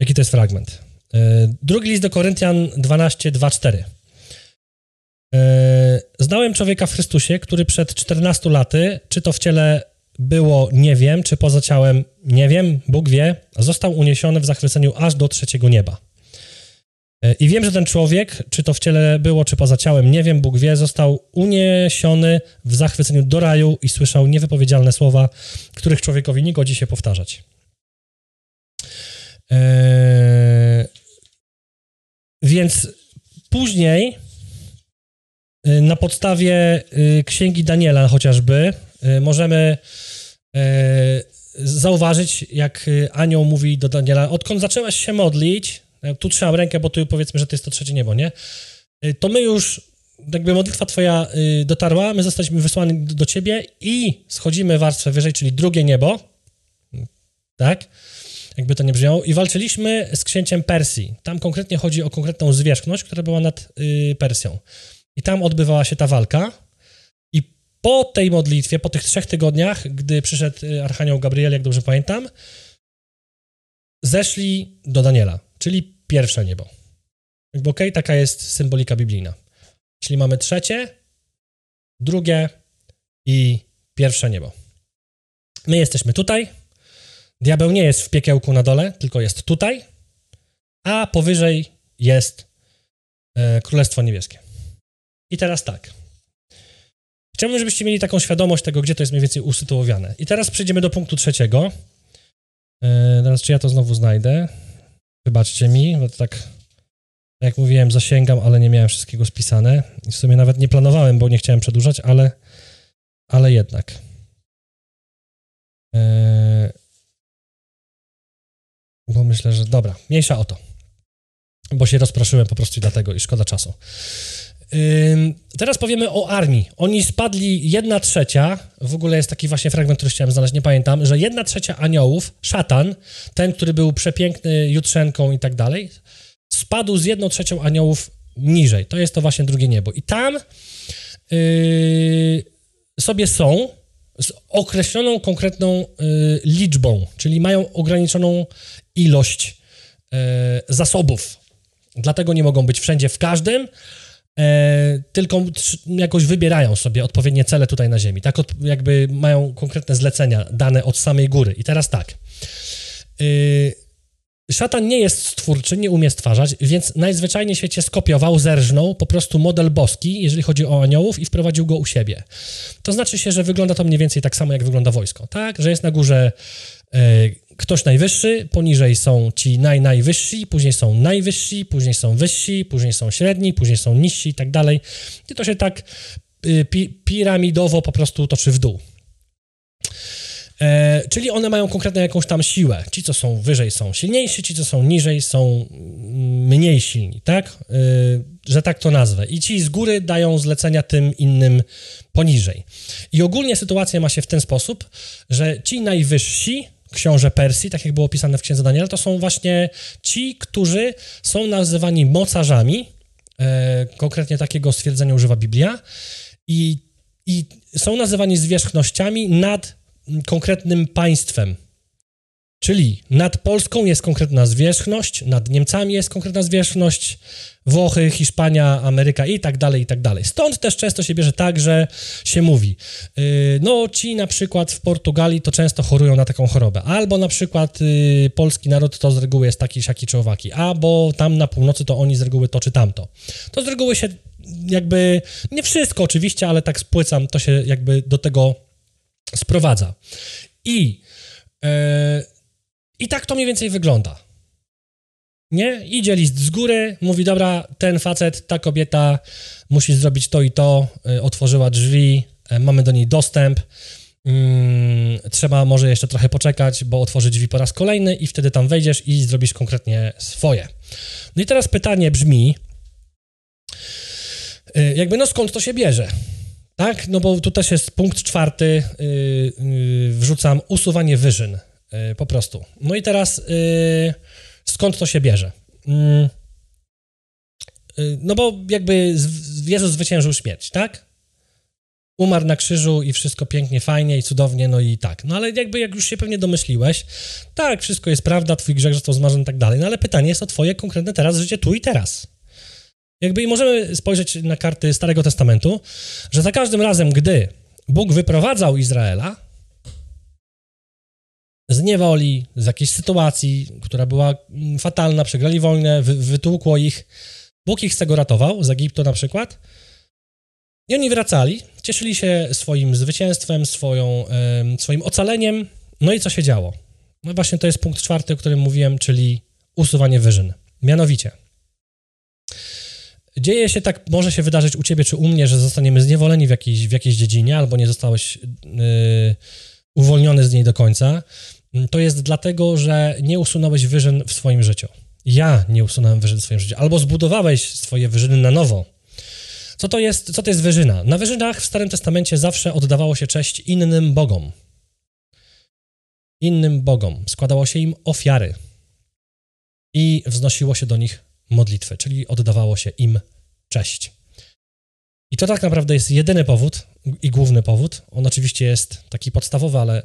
Jaki 0.00 0.14
to 0.14 0.20
jest 0.20 0.30
fragment? 0.30 0.87
E, 1.14 1.18
drugi 1.62 1.90
list 1.90 2.02
do 2.02 2.10
Koryntian 2.10 2.68
12, 2.76 3.30
2, 3.30 3.50
4. 3.50 3.84
Znałem 6.18 6.54
człowieka 6.54 6.86
w 6.86 6.92
Chrystusie, 6.92 7.38
który 7.38 7.64
przed 7.64 7.94
14 7.94 8.50
laty, 8.50 9.00
czy 9.08 9.22
to 9.22 9.32
w 9.32 9.38
ciele 9.38 9.82
było 10.18 10.68
nie 10.72 10.96
wiem, 10.96 11.22
czy 11.22 11.36
poza 11.36 11.60
ciałem 11.60 12.04
nie 12.24 12.48
wiem, 12.48 12.80
Bóg 12.88 13.08
wie, 13.08 13.36
został 13.58 13.98
uniesiony 13.98 14.40
w 14.40 14.46
zachwyceniu 14.46 14.92
aż 14.96 15.14
do 15.14 15.28
trzeciego 15.28 15.68
nieba. 15.68 16.00
E, 17.24 17.32
I 17.32 17.48
wiem, 17.48 17.64
że 17.64 17.72
ten 17.72 17.84
człowiek, 17.84 18.42
czy 18.50 18.62
to 18.62 18.74
w 18.74 18.78
ciele 18.78 19.18
było, 19.18 19.44
czy 19.44 19.56
poza 19.56 19.76
ciałem, 19.76 20.10
nie 20.10 20.22
wiem, 20.22 20.40
Bóg 20.40 20.58
wie, 20.58 20.76
został 20.76 21.24
uniesiony 21.32 22.40
w 22.64 22.74
zachwyceniu 22.74 23.22
do 23.22 23.40
raju 23.40 23.78
i 23.82 23.88
słyszał 23.88 24.26
niewypowiedzialne 24.26 24.92
słowa, 24.92 25.28
których 25.74 26.00
człowiekowi 26.00 26.42
nie 26.42 26.52
godzi 26.52 26.74
się 26.74 26.86
powtarzać. 26.86 27.42
Eee, 29.50 30.86
więc 32.42 32.88
później, 33.50 34.18
y, 35.66 35.80
na 35.80 35.96
podstawie 35.96 36.82
y, 37.18 37.24
księgi 37.24 37.64
Daniela 37.64 38.08
chociażby, 38.08 38.72
możemy 39.20 39.78
zauważyć, 41.58 42.46
jak 42.52 42.90
anioł 43.12 43.44
mówi 43.44 43.78
do 43.78 43.88
Daniela, 43.88 44.30
odkąd 44.30 44.60
zaczęłaś 44.60 44.96
się 44.96 45.12
modlić, 45.12 45.82
tu 46.18 46.28
trzymam 46.28 46.54
rękę, 46.54 46.80
bo 46.80 46.90
tu 46.90 47.06
powiedzmy, 47.06 47.40
że 47.40 47.46
to 47.46 47.54
jest 47.54 47.64
to 47.64 47.70
trzecie 47.70 47.92
niebo, 47.92 48.14
nie? 48.14 48.32
To 49.20 49.28
my 49.28 49.40
już, 49.40 49.80
jakby 50.32 50.54
modlitwa 50.54 50.86
twoja 50.86 51.26
dotarła, 51.64 52.14
my 52.14 52.22
zostaliśmy 52.22 52.60
wysłani 52.60 53.04
do 53.04 53.26
ciebie 53.26 53.64
i 53.80 54.24
schodzimy 54.28 54.78
warstwę 54.78 55.10
wyżej, 55.10 55.32
czyli 55.32 55.52
drugie 55.52 55.84
niebo, 55.84 56.20
tak? 57.56 57.88
Jakby 58.58 58.74
to 58.74 58.82
nie 58.82 58.92
brzmiało, 58.92 59.24
i 59.24 59.34
walczyliśmy 59.34 60.10
z 60.14 60.24
księciem 60.24 60.62
Persji. 60.62 61.14
Tam 61.22 61.38
konkretnie 61.38 61.76
chodzi 61.76 62.02
o 62.02 62.10
konkretną 62.10 62.52
zwierzchność, 62.52 63.04
która 63.04 63.22
była 63.22 63.40
nad 63.40 63.72
y, 63.80 64.16
Persją. 64.18 64.58
I 65.16 65.22
tam 65.22 65.42
odbywała 65.42 65.84
się 65.84 65.96
ta 65.96 66.06
walka. 66.06 66.52
I 67.32 67.42
po 67.80 68.04
tej 68.04 68.30
modlitwie, 68.30 68.78
po 68.78 68.88
tych 68.88 69.04
trzech 69.04 69.26
tygodniach, 69.26 69.88
gdy 69.88 70.22
przyszedł 70.22 70.66
y, 70.66 70.84
Archanioł 70.84 71.18
Gabriel, 71.18 71.52
jak 71.52 71.62
dobrze 71.62 71.82
pamiętam, 71.82 72.28
zeszli 74.04 74.80
do 74.84 75.02
Daniela, 75.02 75.40
czyli 75.58 75.98
pierwsze 76.06 76.44
niebo. 76.44 76.68
Jakby 77.54 77.70
okej, 77.70 77.88
okay, 77.88 77.92
taka 77.92 78.14
jest 78.14 78.42
symbolika 78.42 78.96
biblijna. 78.96 79.34
Czyli 80.02 80.16
mamy 80.16 80.38
trzecie, 80.38 80.94
drugie 82.00 82.48
i 83.26 83.58
pierwsze 83.94 84.30
niebo. 84.30 84.52
My 85.66 85.76
jesteśmy 85.76 86.12
tutaj, 86.12 86.48
Diabeł 87.40 87.70
nie 87.70 87.84
jest 87.84 88.02
w 88.02 88.10
piekiełku 88.10 88.52
na 88.52 88.62
dole, 88.62 88.92
tylko 88.92 89.20
jest 89.20 89.42
tutaj, 89.42 89.84
a 90.86 91.06
powyżej 91.06 91.72
jest 91.98 92.48
e, 93.36 93.60
Królestwo 93.60 94.02
Niebieskie. 94.02 94.38
I 95.30 95.36
teraz 95.36 95.64
tak. 95.64 95.90
Chciałbym, 97.34 97.58
żebyście 97.58 97.84
mieli 97.84 97.98
taką 97.98 98.18
świadomość 98.18 98.64
tego, 98.64 98.82
gdzie 98.82 98.94
to 98.94 99.02
jest 99.02 99.12
mniej 99.12 99.22
więcej 99.22 99.42
usytuowane. 99.42 100.14
I 100.18 100.26
teraz 100.26 100.50
przejdziemy 100.50 100.80
do 100.80 100.90
punktu 100.90 101.16
trzeciego. 101.16 101.72
E, 102.84 103.20
teraz, 103.24 103.42
czy 103.42 103.52
ja 103.52 103.58
to 103.58 103.68
znowu 103.68 103.94
znajdę? 103.94 104.48
Wybaczcie 105.26 105.68
mi, 105.68 105.96
bo 105.96 106.08
to 106.08 106.16
tak, 106.16 106.48
jak 107.42 107.58
mówiłem, 107.58 107.90
zasięgam, 107.90 108.38
ale 108.40 108.60
nie 108.60 108.70
miałem 108.70 108.88
wszystkiego 108.88 109.24
spisane. 109.24 109.82
I 110.08 110.12
w 110.12 110.16
sumie 110.16 110.36
nawet 110.36 110.58
nie 110.58 110.68
planowałem, 110.68 111.18
bo 111.18 111.28
nie 111.28 111.38
chciałem 111.38 111.60
przedłużać, 111.60 112.00
ale, 112.00 112.30
ale 113.30 113.52
jednak. 113.52 113.98
E, 115.94 116.72
bo 119.08 119.24
myślę, 119.24 119.52
że 119.52 119.64
dobra, 119.64 119.94
mniejsza 120.10 120.38
o 120.38 120.44
to. 120.44 120.56
Bo 121.72 121.86
się 121.86 121.98
rozproszyłem 121.98 122.46
po 122.46 122.54
prostu 122.54 122.80
i 122.80 122.80
dlatego, 122.80 123.14
i 123.14 123.20
szkoda 123.20 123.44
czasu. 123.44 123.74
teraz 125.58 125.78
powiemy 125.78 126.10
o 126.10 126.28
armii. 126.28 126.68
Oni 126.76 127.04
spadli 127.04 127.70
jedna 127.70 128.00
trzecia, 128.00 128.58
w 128.80 128.94
ogóle 128.94 129.16
jest 129.16 129.30
taki 129.30 129.48
właśnie 129.48 129.70
fragment, 129.70 129.98
który 129.98 130.10
chciałem 130.10 130.32
znaleźć, 130.32 130.54
nie 130.54 130.62
pamiętam, 130.62 131.06
że 131.06 131.18
jedna 131.18 131.44
trzecia 131.44 131.76
aniołów, 131.76 132.34
szatan, 132.42 132.94
ten, 133.34 133.52
który 133.52 133.74
był 133.74 133.92
przepiękny 133.92 134.68
jutrzenką 134.68 135.32
i 135.32 135.38
tak 135.38 135.54
dalej, 135.54 135.90
spadł 136.52 136.96
z 136.96 137.04
jedną 137.04 137.28
trzecią 137.28 137.62
aniołów 137.62 138.10
niżej. 138.36 138.86
To 138.86 138.96
jest 138.96 139.14
to 139.14 139.20
właśnie 139.20 139.44
drugie 139.44 139.68
niebo. 139.68 139.92
I 139.92 140.02
tam 140.02 140.38
yy, 141.30 142.44
sobie 143.00 143.26
są 143.26 143.68
z 144.20 144.32
określoną 144.48 145.20
konkretną 145.20 145.84
y, 146.00 146.40
liczbą, 146.44 147.06
czyli 147.16 147.40
mają 147.40 147.72
ograniczoną 147.72 148.46
ilość 148.98 149.56
y, 150.14 150.16
zasobów. 150.68 151.36
Dlatego 151.96 152.32
nie 152.32 152.42
mogą 152.42 152.66
być 152.66 152.80
wszędzie 152.80 153.08
w 153.08 153.18
każdym, 153.18 153.62
y, 154.40 155.02
tylko 155.12 155.44
jakoś 155.86 156.24
wybierają 156.24 156.76
sobie 156.76 157.04
odpowiednie 157.04 157.44
cele 157.44 157.66
tutaj 157.66 157.88
na 157.88 157.98
Ziemi. 157.98 158.20
Tak 158.20 158.36
jakby 158.60 159.08
mają 159.10 159.54
konkretne 159.54 159.94
zlecenia 159.94 160.44
dane 160.50 160.84
od 160.84 160.98
samej 160.98 161.28
góry. 161.28 161.52
I 161.52 161.64
teraz 161.64 161.90
tak. 161.90 162.14
Y, 163.20 163.88
Szatan 164.52 164.88
nie 164.88 165.00
jest 165.00 165.26
stwórczy, 165.26 165.76
nie 165.76 165.90
umie 165.90 166.10
stwarzać, 166.10 166.56
więc 166.60 166.96
najzwyczajniej 166.96 167.54
w 167.54 167.58
świecie 167.58 167.82
skopiował, 167.82 168.38
zerżnął 168.38 168.94
po 168.94 169.06
prostu 169.06 169.38
model 169.38 169.70
boski, 169.70 170.22
jeżeli 170.22 170.42
chodzi 170.42 170.66
o 170.66 170.82
aniołów 170.82 171.18
i 171.18 171.24
wprowadził 171.24 171.66
go 171.66 171.76
u 171.76 171.86
siebie. 171.86 172.22
To 172.82 172.92
znaczy 172.92 173.18
się, 173.18 173.32
że 173.32 173.42
wygląda 173.42 173.74
to 173.74 173.84
mniej 173.84 173.98
więcej 173.98 174.22
tak 174.22 174.36
samo, 174.36 174.52
jak 174.52 174.64
wygląda 174.64 174.90
wojsko, 174.90 175.26
tak? 175.26 175.62
Że 175.62 175.70
jest 175.70 175.82
na 175.82 175.90
górze 175.90 176.16
e, 176.26 176.32
ktoś 177.56 177.84
najwyższy, 177.84 178.48
poniżej 178.52 178.96
są 178.96 179.30
ci 179.36 179.58
naj, 179.58 179.80
najwyżsi, 179.80 180.46
później 180.46 180.72
są 180.72 180.94
najwyżsi, 180.94 181.64
później 181.64 181.94
są 181.94 182.16
wyżsi, 182.16 182.64
później 182.64 182.92
są 182.92 183.10
średni, 183.10 183.52
później 183.52 183.76
są 183.76 183.94
niżsi 183.94 184.28
i 184.28 184.34
tak 184.34 184.50
dalej. 184.50 184.80
I 185.30 185.34
to 185.34 185.44
się 185.44 185.56
tak 185.56 185.82
y, 186.46 186.64
pi, 186.64 186.88
piramidowo 187.04 187.82
po 187.82 187.92
prostu 187.92 188.26
toczy 188.26 188.52
w 188.52 188.58
dół. 188.58 188.80
E, 190.60 191.02
czyli 191.10 191.30
one 191.30 191.48
mają 191.48 191.68
konkretną 191.68 192.00
jakąś 192.00 192.26
tam 192.26 192.42
siłę. 192.42 192.84
Ci, 192.92 193.02
co 193.02 193.14
są 193.14 193.40
wyżej, 193.40 193.70
są 193.70 193.92
silniejsi, 193.92 194.42
ci, 194.42 194.54
co 194.54 194.64
są 194.64 194.82
niżej, 194.82 195.22
są 195.22 195.66
mniej 196.46 196.80
silni, 196.80 197.20
tak? 197.24 197.46
E, 197.46 197.74
że 198.48 198.62
tak 198.62 198.78
to 198.78 198.90
nazwę. 198.90 199.26
I 199.26 199.40
ci 199.40 199.60
z 199.60 199.68
góry 199.68 200.00
dają 200.00 200.38
zlecenia 200.38 200.82
tym 200.82 201.16
innym 201.16 201.62
poniżej. 202.12 202.64
I 203.12 203.22
ogólnie 203.22 203.56
sytuacja 203.56 204.00
ma 204.00 204.08
się 204.08 204.22
w 204.22 204.26
ten 204.26 204.40
sposób, 204.40 204.90
że 205.30 205.62
ci 205.62 205.80
najwyżsi, 205.80 206.68
książę 206.94 207.30
Persji, 207.30 207.70
tak 207.70 207.84
jak 207.84 207.94
było 207.94 208.06
opisane 208.06 208.38
w 208.38 208.42
księdze 208.42 208.62
Daniela, 208.62 208.88
to 208.88 208.96
są 208.96 209.18
właśnie 209.18 209.70
ci, 210.02 210.36
którzy 210.36 210.94
są 211.22 211.46
nazywani 211.46 212.06
mocarzami, 212.06 212.88
e, 213.40 213.86
konkretnie 213.96 214.38
takiego 214.38 214.72
stwierdzenia 214.72 215.14
używa 215.14 215.36
Biblia, 215.36 215.78
i, 216.48 216.78
i 217.26 217.44
są 217.76 217.96
nazywani 217.96 218.36
zwierzchnościami 218.36 219.28
nad 219.28 219.76
konkretnym 220.26 220.86
państwem. 220.86 221.56
Czyli 222.60 223.02
nad 223.10 223.38
Polską 223.38 223.84
jest 223.84 224.02
konkretna 224.02 224.46
zwierzchność, 224.46 225.24
nad 225.26 225.48
Niemcami 225.48 225.94
jest 225.94 226.10
konkretna 226.10 226.42
zwierzchność, 226.42 227.18
Włochy, 227.66 228.10
Hiszpania, 228.10 228.80
Ameryka 228.82 229.26
i 229.26 229.40
tak 229.40 229.58
dalej, 229.58 229.82
i 229.82 229.86
tak 229.86 230.00
dalej. 230.00 230.24
Stąd 230.24 230.60
też 230.60 230.76
często 230.76 231.02
się 231.02 231.14
bierze 231.14 231.32
tak, 231.32 231.60
że 231.60 231.86
się 232.24 232.42
mówi, 232.42 232.76
yy, 233.16 233.24
no 233.62 233.88
ci 233.88 234.16
na 234.16 234.26
przykład 234.26 234.72
w 234.72 234.80
Portugalii 234.80 235.40
to 235.40 235.52
często 235.52 235.82
chorują 235.82 236.16
na 236.16 236.24
taką 236.24 236.46
chorobę, 236.46 236.82
albo 236.82 237.18
na 237.18 237.28
przykład 237.28 237.80
yy, 237.80 238.30
polski 238.30 238.68
naród 238.68 238.98
to 238.98 239.10
z 239.10 239.18
reguły 239.18 239.46
jest 239.46 239.60
taki, 239.60 239.82
siaki 239.82 240.06
czy 240.06 240.18
owaki, 240.18 240.52
albo 240.52 241.12
tam 241.16 241.38
na 241.38 241.46
północy 241.46 241.84
to 241.84 241.98
oni 241.98 242.16
z 242.16 242.22
reguły 242.22 242.48
to 242.48 242.60
czy 242.60 242.70
tamto. 242.70 243.08
To 243.52 243.64
z 243.64 243.68
reguły 243.68 243.96
się 243.96 244.08
jakby, 244.66 245.22
nie 245.50 245.62
wszystko 245.62 246.04
oczywiście, 246.04 246.48
ale 246.48 246.62
tak 246.62 246.80
spłycam, 246.80 247.26
to 247.26 247.38
się 247.38 247.62
jakby 247.66 248.02
do 248.06 248.18
tego 248.18 248.54
sprowadza. 249.36 249.94
I, 250.64 251.00
e, 251.64 252.37
I 252.98 253.08
tak 253.08 253.26
to 253.26 253.34
mniej 253.34 253.46
więcej 253.46 253.70
wygląda. 253.70 254.28
Nie? 255.50 255.86
Idzie 255.86 256.16
list 256.16 256.38
z 256.38 256.50
góry, 256.50 256.96
mówi, 257.00 257.24
dobra, 257.24 257.68
ten 257.78 257.98
facet, 257.98 258.46
ta 258.46 258.58
kobieta 258.58 259.18
musi 259.70 259.94
zrobić 259.94 260.28
to 260.28 260.42
i 260.42 260.50
to, 260.50 260.86
e, 261.06 261.22
otworzyła 261.22 261.70
drzwi, 261.70 262.22
e, 262.50 262.58
mamy 262.58 262.82
do 262.82 262.92
niej 262.92 263.06
dostęp, 263.06 263.60
mm, 264.24 265.18
trzeba 265.30 265.64
może 265.64 265.88
jeszcze 265.88 266.08
trochę 266.08 266.28
poczekać, 266.28 266.84
bo 266.84 267.00
otworzy 267.00 267.30
drzwi 267.30 267.48
po 267.48 267.58
raz 267.58 267.72
kolejny 267.72 268.14
i 268.14 268.26
wtedy 268.26 268.50
tam 268.50 268.68
wejdziesz 268.68 269.08
i 269.08 269.22
zrobisz 269.22 269.54
konkretnie 269.54 270.12
swoje. 270.18 270.68
No 271.36 271.42
i 271.42 271.46
teraz 271.46 271.68
pytanie 271.68 272.10
brzmi, 272.10 272.56
jakby 274.94 275.16
no 275.16 275.26
skąd 275.26 275.52
to 275.52 275.60
się 275.60 275.74
bierze? 275.74 276.08
Tak, 276.76 277.08
no 277.08 277.20
bo 277.20 277.40
tu 277.40 277.50
też 277.50 277.70
jest 277.70 277.90
punkt 277.90 278.22
czwarty, 278.22 278.82
wrzucam 280.10 280.60
usuwanie 280.68 281.16
wyżyn, 281.16 281.58
po 282.16 282.26
prostu. 282.26 282.64
No 282.80 282.94
i 282.94 283.02
teraz 283.02 283.38
y, 283.38 284.14
skąd 284.64 284.98
to 284.98 285.06
się 285.06 285.20
bierze? 285.20 285.52
Mm, 285.86 286.28
y, 287.98 288.18
no 288.22 288.34
bo 288.34 288.52
jakby 288.70 289.14
Jezus 289.64 289.90
zwyciężył 289.90 290.32
śmierć, 290.32 290.70
tak? 290.70 291.08
Umarł 292.18 292.46
na 292.46 292.56
krzyżu 292.56 293.02
i 293.02 293.12
wszystko 293.12 293.46
pięknie, 293.46 293.80
fajnie 293.80 294.18
i 294.18 294.22
cudownie, 294.22 294.68
no 294.68 294.80
i 294.80 294.98
tak. 294.98 295.24
No 295.24 295.36
ale 295.36 295.50
jakby, 295.50 295.78
jak 295.78 295.94
już 295.94 296.04
się 296.04 296.16
pewnie 296.16 296.38
domyśliłeś, 296.38 297.06
tak, 297.54 297.82
wszystko 297.82 298.10
jest 298.10 298.22
prawda, 298.22 298.56
twój 298.56 298.74
grzech 298.74 298.94
został 298.94 299.14
zmarzony 299.14 299.42
i 299.42 299.46
tak 299.46 299.58
dalej, 299.58 299.80
no 299.80 299.86
ale 299.86 299.98
pytanie 299.98 300.28
jest 300.28 300.42
o 300.42 300.46
twoje 300.46 300.74
konkretne 300.74 301.12
teraz 301.12 301.36
życie 301.36 301.58
tu 301.58 301.74
i 301.74 301.80
teraz. 301.80 302.26
Jakby 303.20 303.42
i 303.42 303.46
możemy 303.46 303.96
spojrzeć 303.96 304.34
na 304.34 304.56
karty 304.56 304.94
Starego 304.94 305.22
Testamentu, 305.22 305.80
że 306.30 306.42
za 306.42 306.52
każdym 306.52 306.82
razem, 306.82 307.10
gdy 307.10 307.48
Bóg 307.88 308.12
wyprowadzał 308.12 308.76
Izraela 308.76 309.47
z 311.68 311.82
niewoli, 311.82 312.46
z 312.56 312.66
jakiejś 312.66 312.90
sytuacji, 312.90 313.68
która 313.82 314.06
była 314.06 314.34
mm, 314.50 314.78
fatalna, 314.78 315.24
przegrali 315.24 315.60
wojnę, 315.60 316.02
wy, 316.02 316.14
wytłukło 316.14 316.76
ich, 316.76 317.06
Bóg 317.66 317.82
ich 317.82 317.94
z 317.94 317.98
tego 317.98 318.16
ratował, 318.16 318.64
z 318.64 318.70
Egiptu 318.70 319.02
na 319.02 319.12
przykład, 319.12 319.58
i 320.88 320.94
oni 320.94 321.10
wracali, 321.10 321.62
cieszyli 321.82 322.14
się 322.14 322.48
swoim 322.52 322.96
zwycięstwem, 322.96 323.66
swoją, 323.66 324.24
swoim 324.78 325.02
ocaleniem, 325.02 325.66
no 326.00 326.12
i 326.12 326.20
co 326.20 326.30
się 326.30 326.42
działo? 326.42 326.72
No 327.24 327.34
właśnie 327.34 327.58
to 327.58 327.66
jest 327.66 327.78
punkt 327.78 328.02
czwarty, 328.02 328.32
o 328.32 328.36
którym 328.36 328.58
mówiłem, 328.58 328.98
czyli 328.98 329.42
usuwanie 329.76 330.20
wyżyn. 330.20 330.52
Mianowicie, 330.82 331.30
dzieje 333.40 333.68
się 333.68 333.80
tak, 333.80 334.10
może 334.10 334.32
się 334.32 334.42
wydarzyć 334.42 334.76
u 334.76 334.82
ciebie 334.82 335.04
czy 335.04 335.16
u 335.16 335.28
mnie, 335.28 335.46
że 335.46 335.58
zostaniemy 335.58 336.00
zniewoleni 336.00 336.46
w 336.46 336.50
jakiejś, 336.50 336.88
w 336.88 336.92
jakiejś 336.92 337.16
dziedzinie 337.16 337.58
albo 337.58 337.76
nie 337.76 337.86
zostałeś 337.86 338.38
yy, 338.64 339.36
uwolniony 339.94 340.44
z 340.44 340.52
niej 340.52 340.64
do 340.64 340.72
końca. 340.72 341.22
To 341.90 341.98
jest 341.98 342.22
dlatego, 342.22 342.76
że 342.76 343.16
nie 343.22 343.38
usunąłeś 343.38 343.86
wyżyn 343.86 344.24
w 344.26 344.32
swoim 344.32 344.62
życiu. 344.62 344.88
Ja 345.24 345.64
nie 345.68 345.84
usunąłem 345.84 346.20
wyżyn 346.20 346.40
w 346.40 346.44
swoim 346.44 346.60
życiu. 346.60 346.74
Albo 346.78 346.98
zbudowałeś 346.98 347.68
swoje 347.68 348.08
wyżyny 348.08 348.36
na 348.36 348.50
nowo. 348.50 348.84
Co 349.76 349.88
to 349.88 349.98
jest, 349.98 350.34
co 350.34 350.42
to 350.42 350.50
jest 350.50 350.62
wyżyna? 350.62 351.04
Na 351.04 351.18
wyżynach 351.18 351.60
w 351.60 351.64
Starym 351.64 351.88
Testamencie 351.88 352.38
zawsze 352.38 352.72
oddawało 352.72 353.14
się 353.14 353.26
cześć 353.26 353.60
innym 353.60 354.14
bogom. 354.14 354.52
Innym 356.40 356.82
bogom. 356.82 357.24
Składało 357.26 357.66
się 357.66 357.78
im 357.78 357.94
ofiary 358.04 358.54
i 359.94 360.22
wznosiło 360.26 360.74
się 360.74 360.86
do 360.86 360.96
nich 360.96 361.24
modlitwy, 361.50 361.96
czyli 361.96 362.28
oddawało 362.28 362.76
się 362.76 362.90
im 362.90 363.20
cześć. 363.68 364.12
I 365.30 365.36
to 365.36 365.46
tak 365.46 365.62
naprawdę 365.62 365.94
jest 365.94 366.10
jedyny 366.10 366.44
powód 366.44 366.86
i 367.22 367.30
główny 367.30 367.62
powód. 367.62 368.02
On 368.10 368.26
oczywiście 368.26 368.64
jest 368.64 369.04
taki 369.08 369.32
podstawowy, 369.32 369.78
ale 369.78 370.02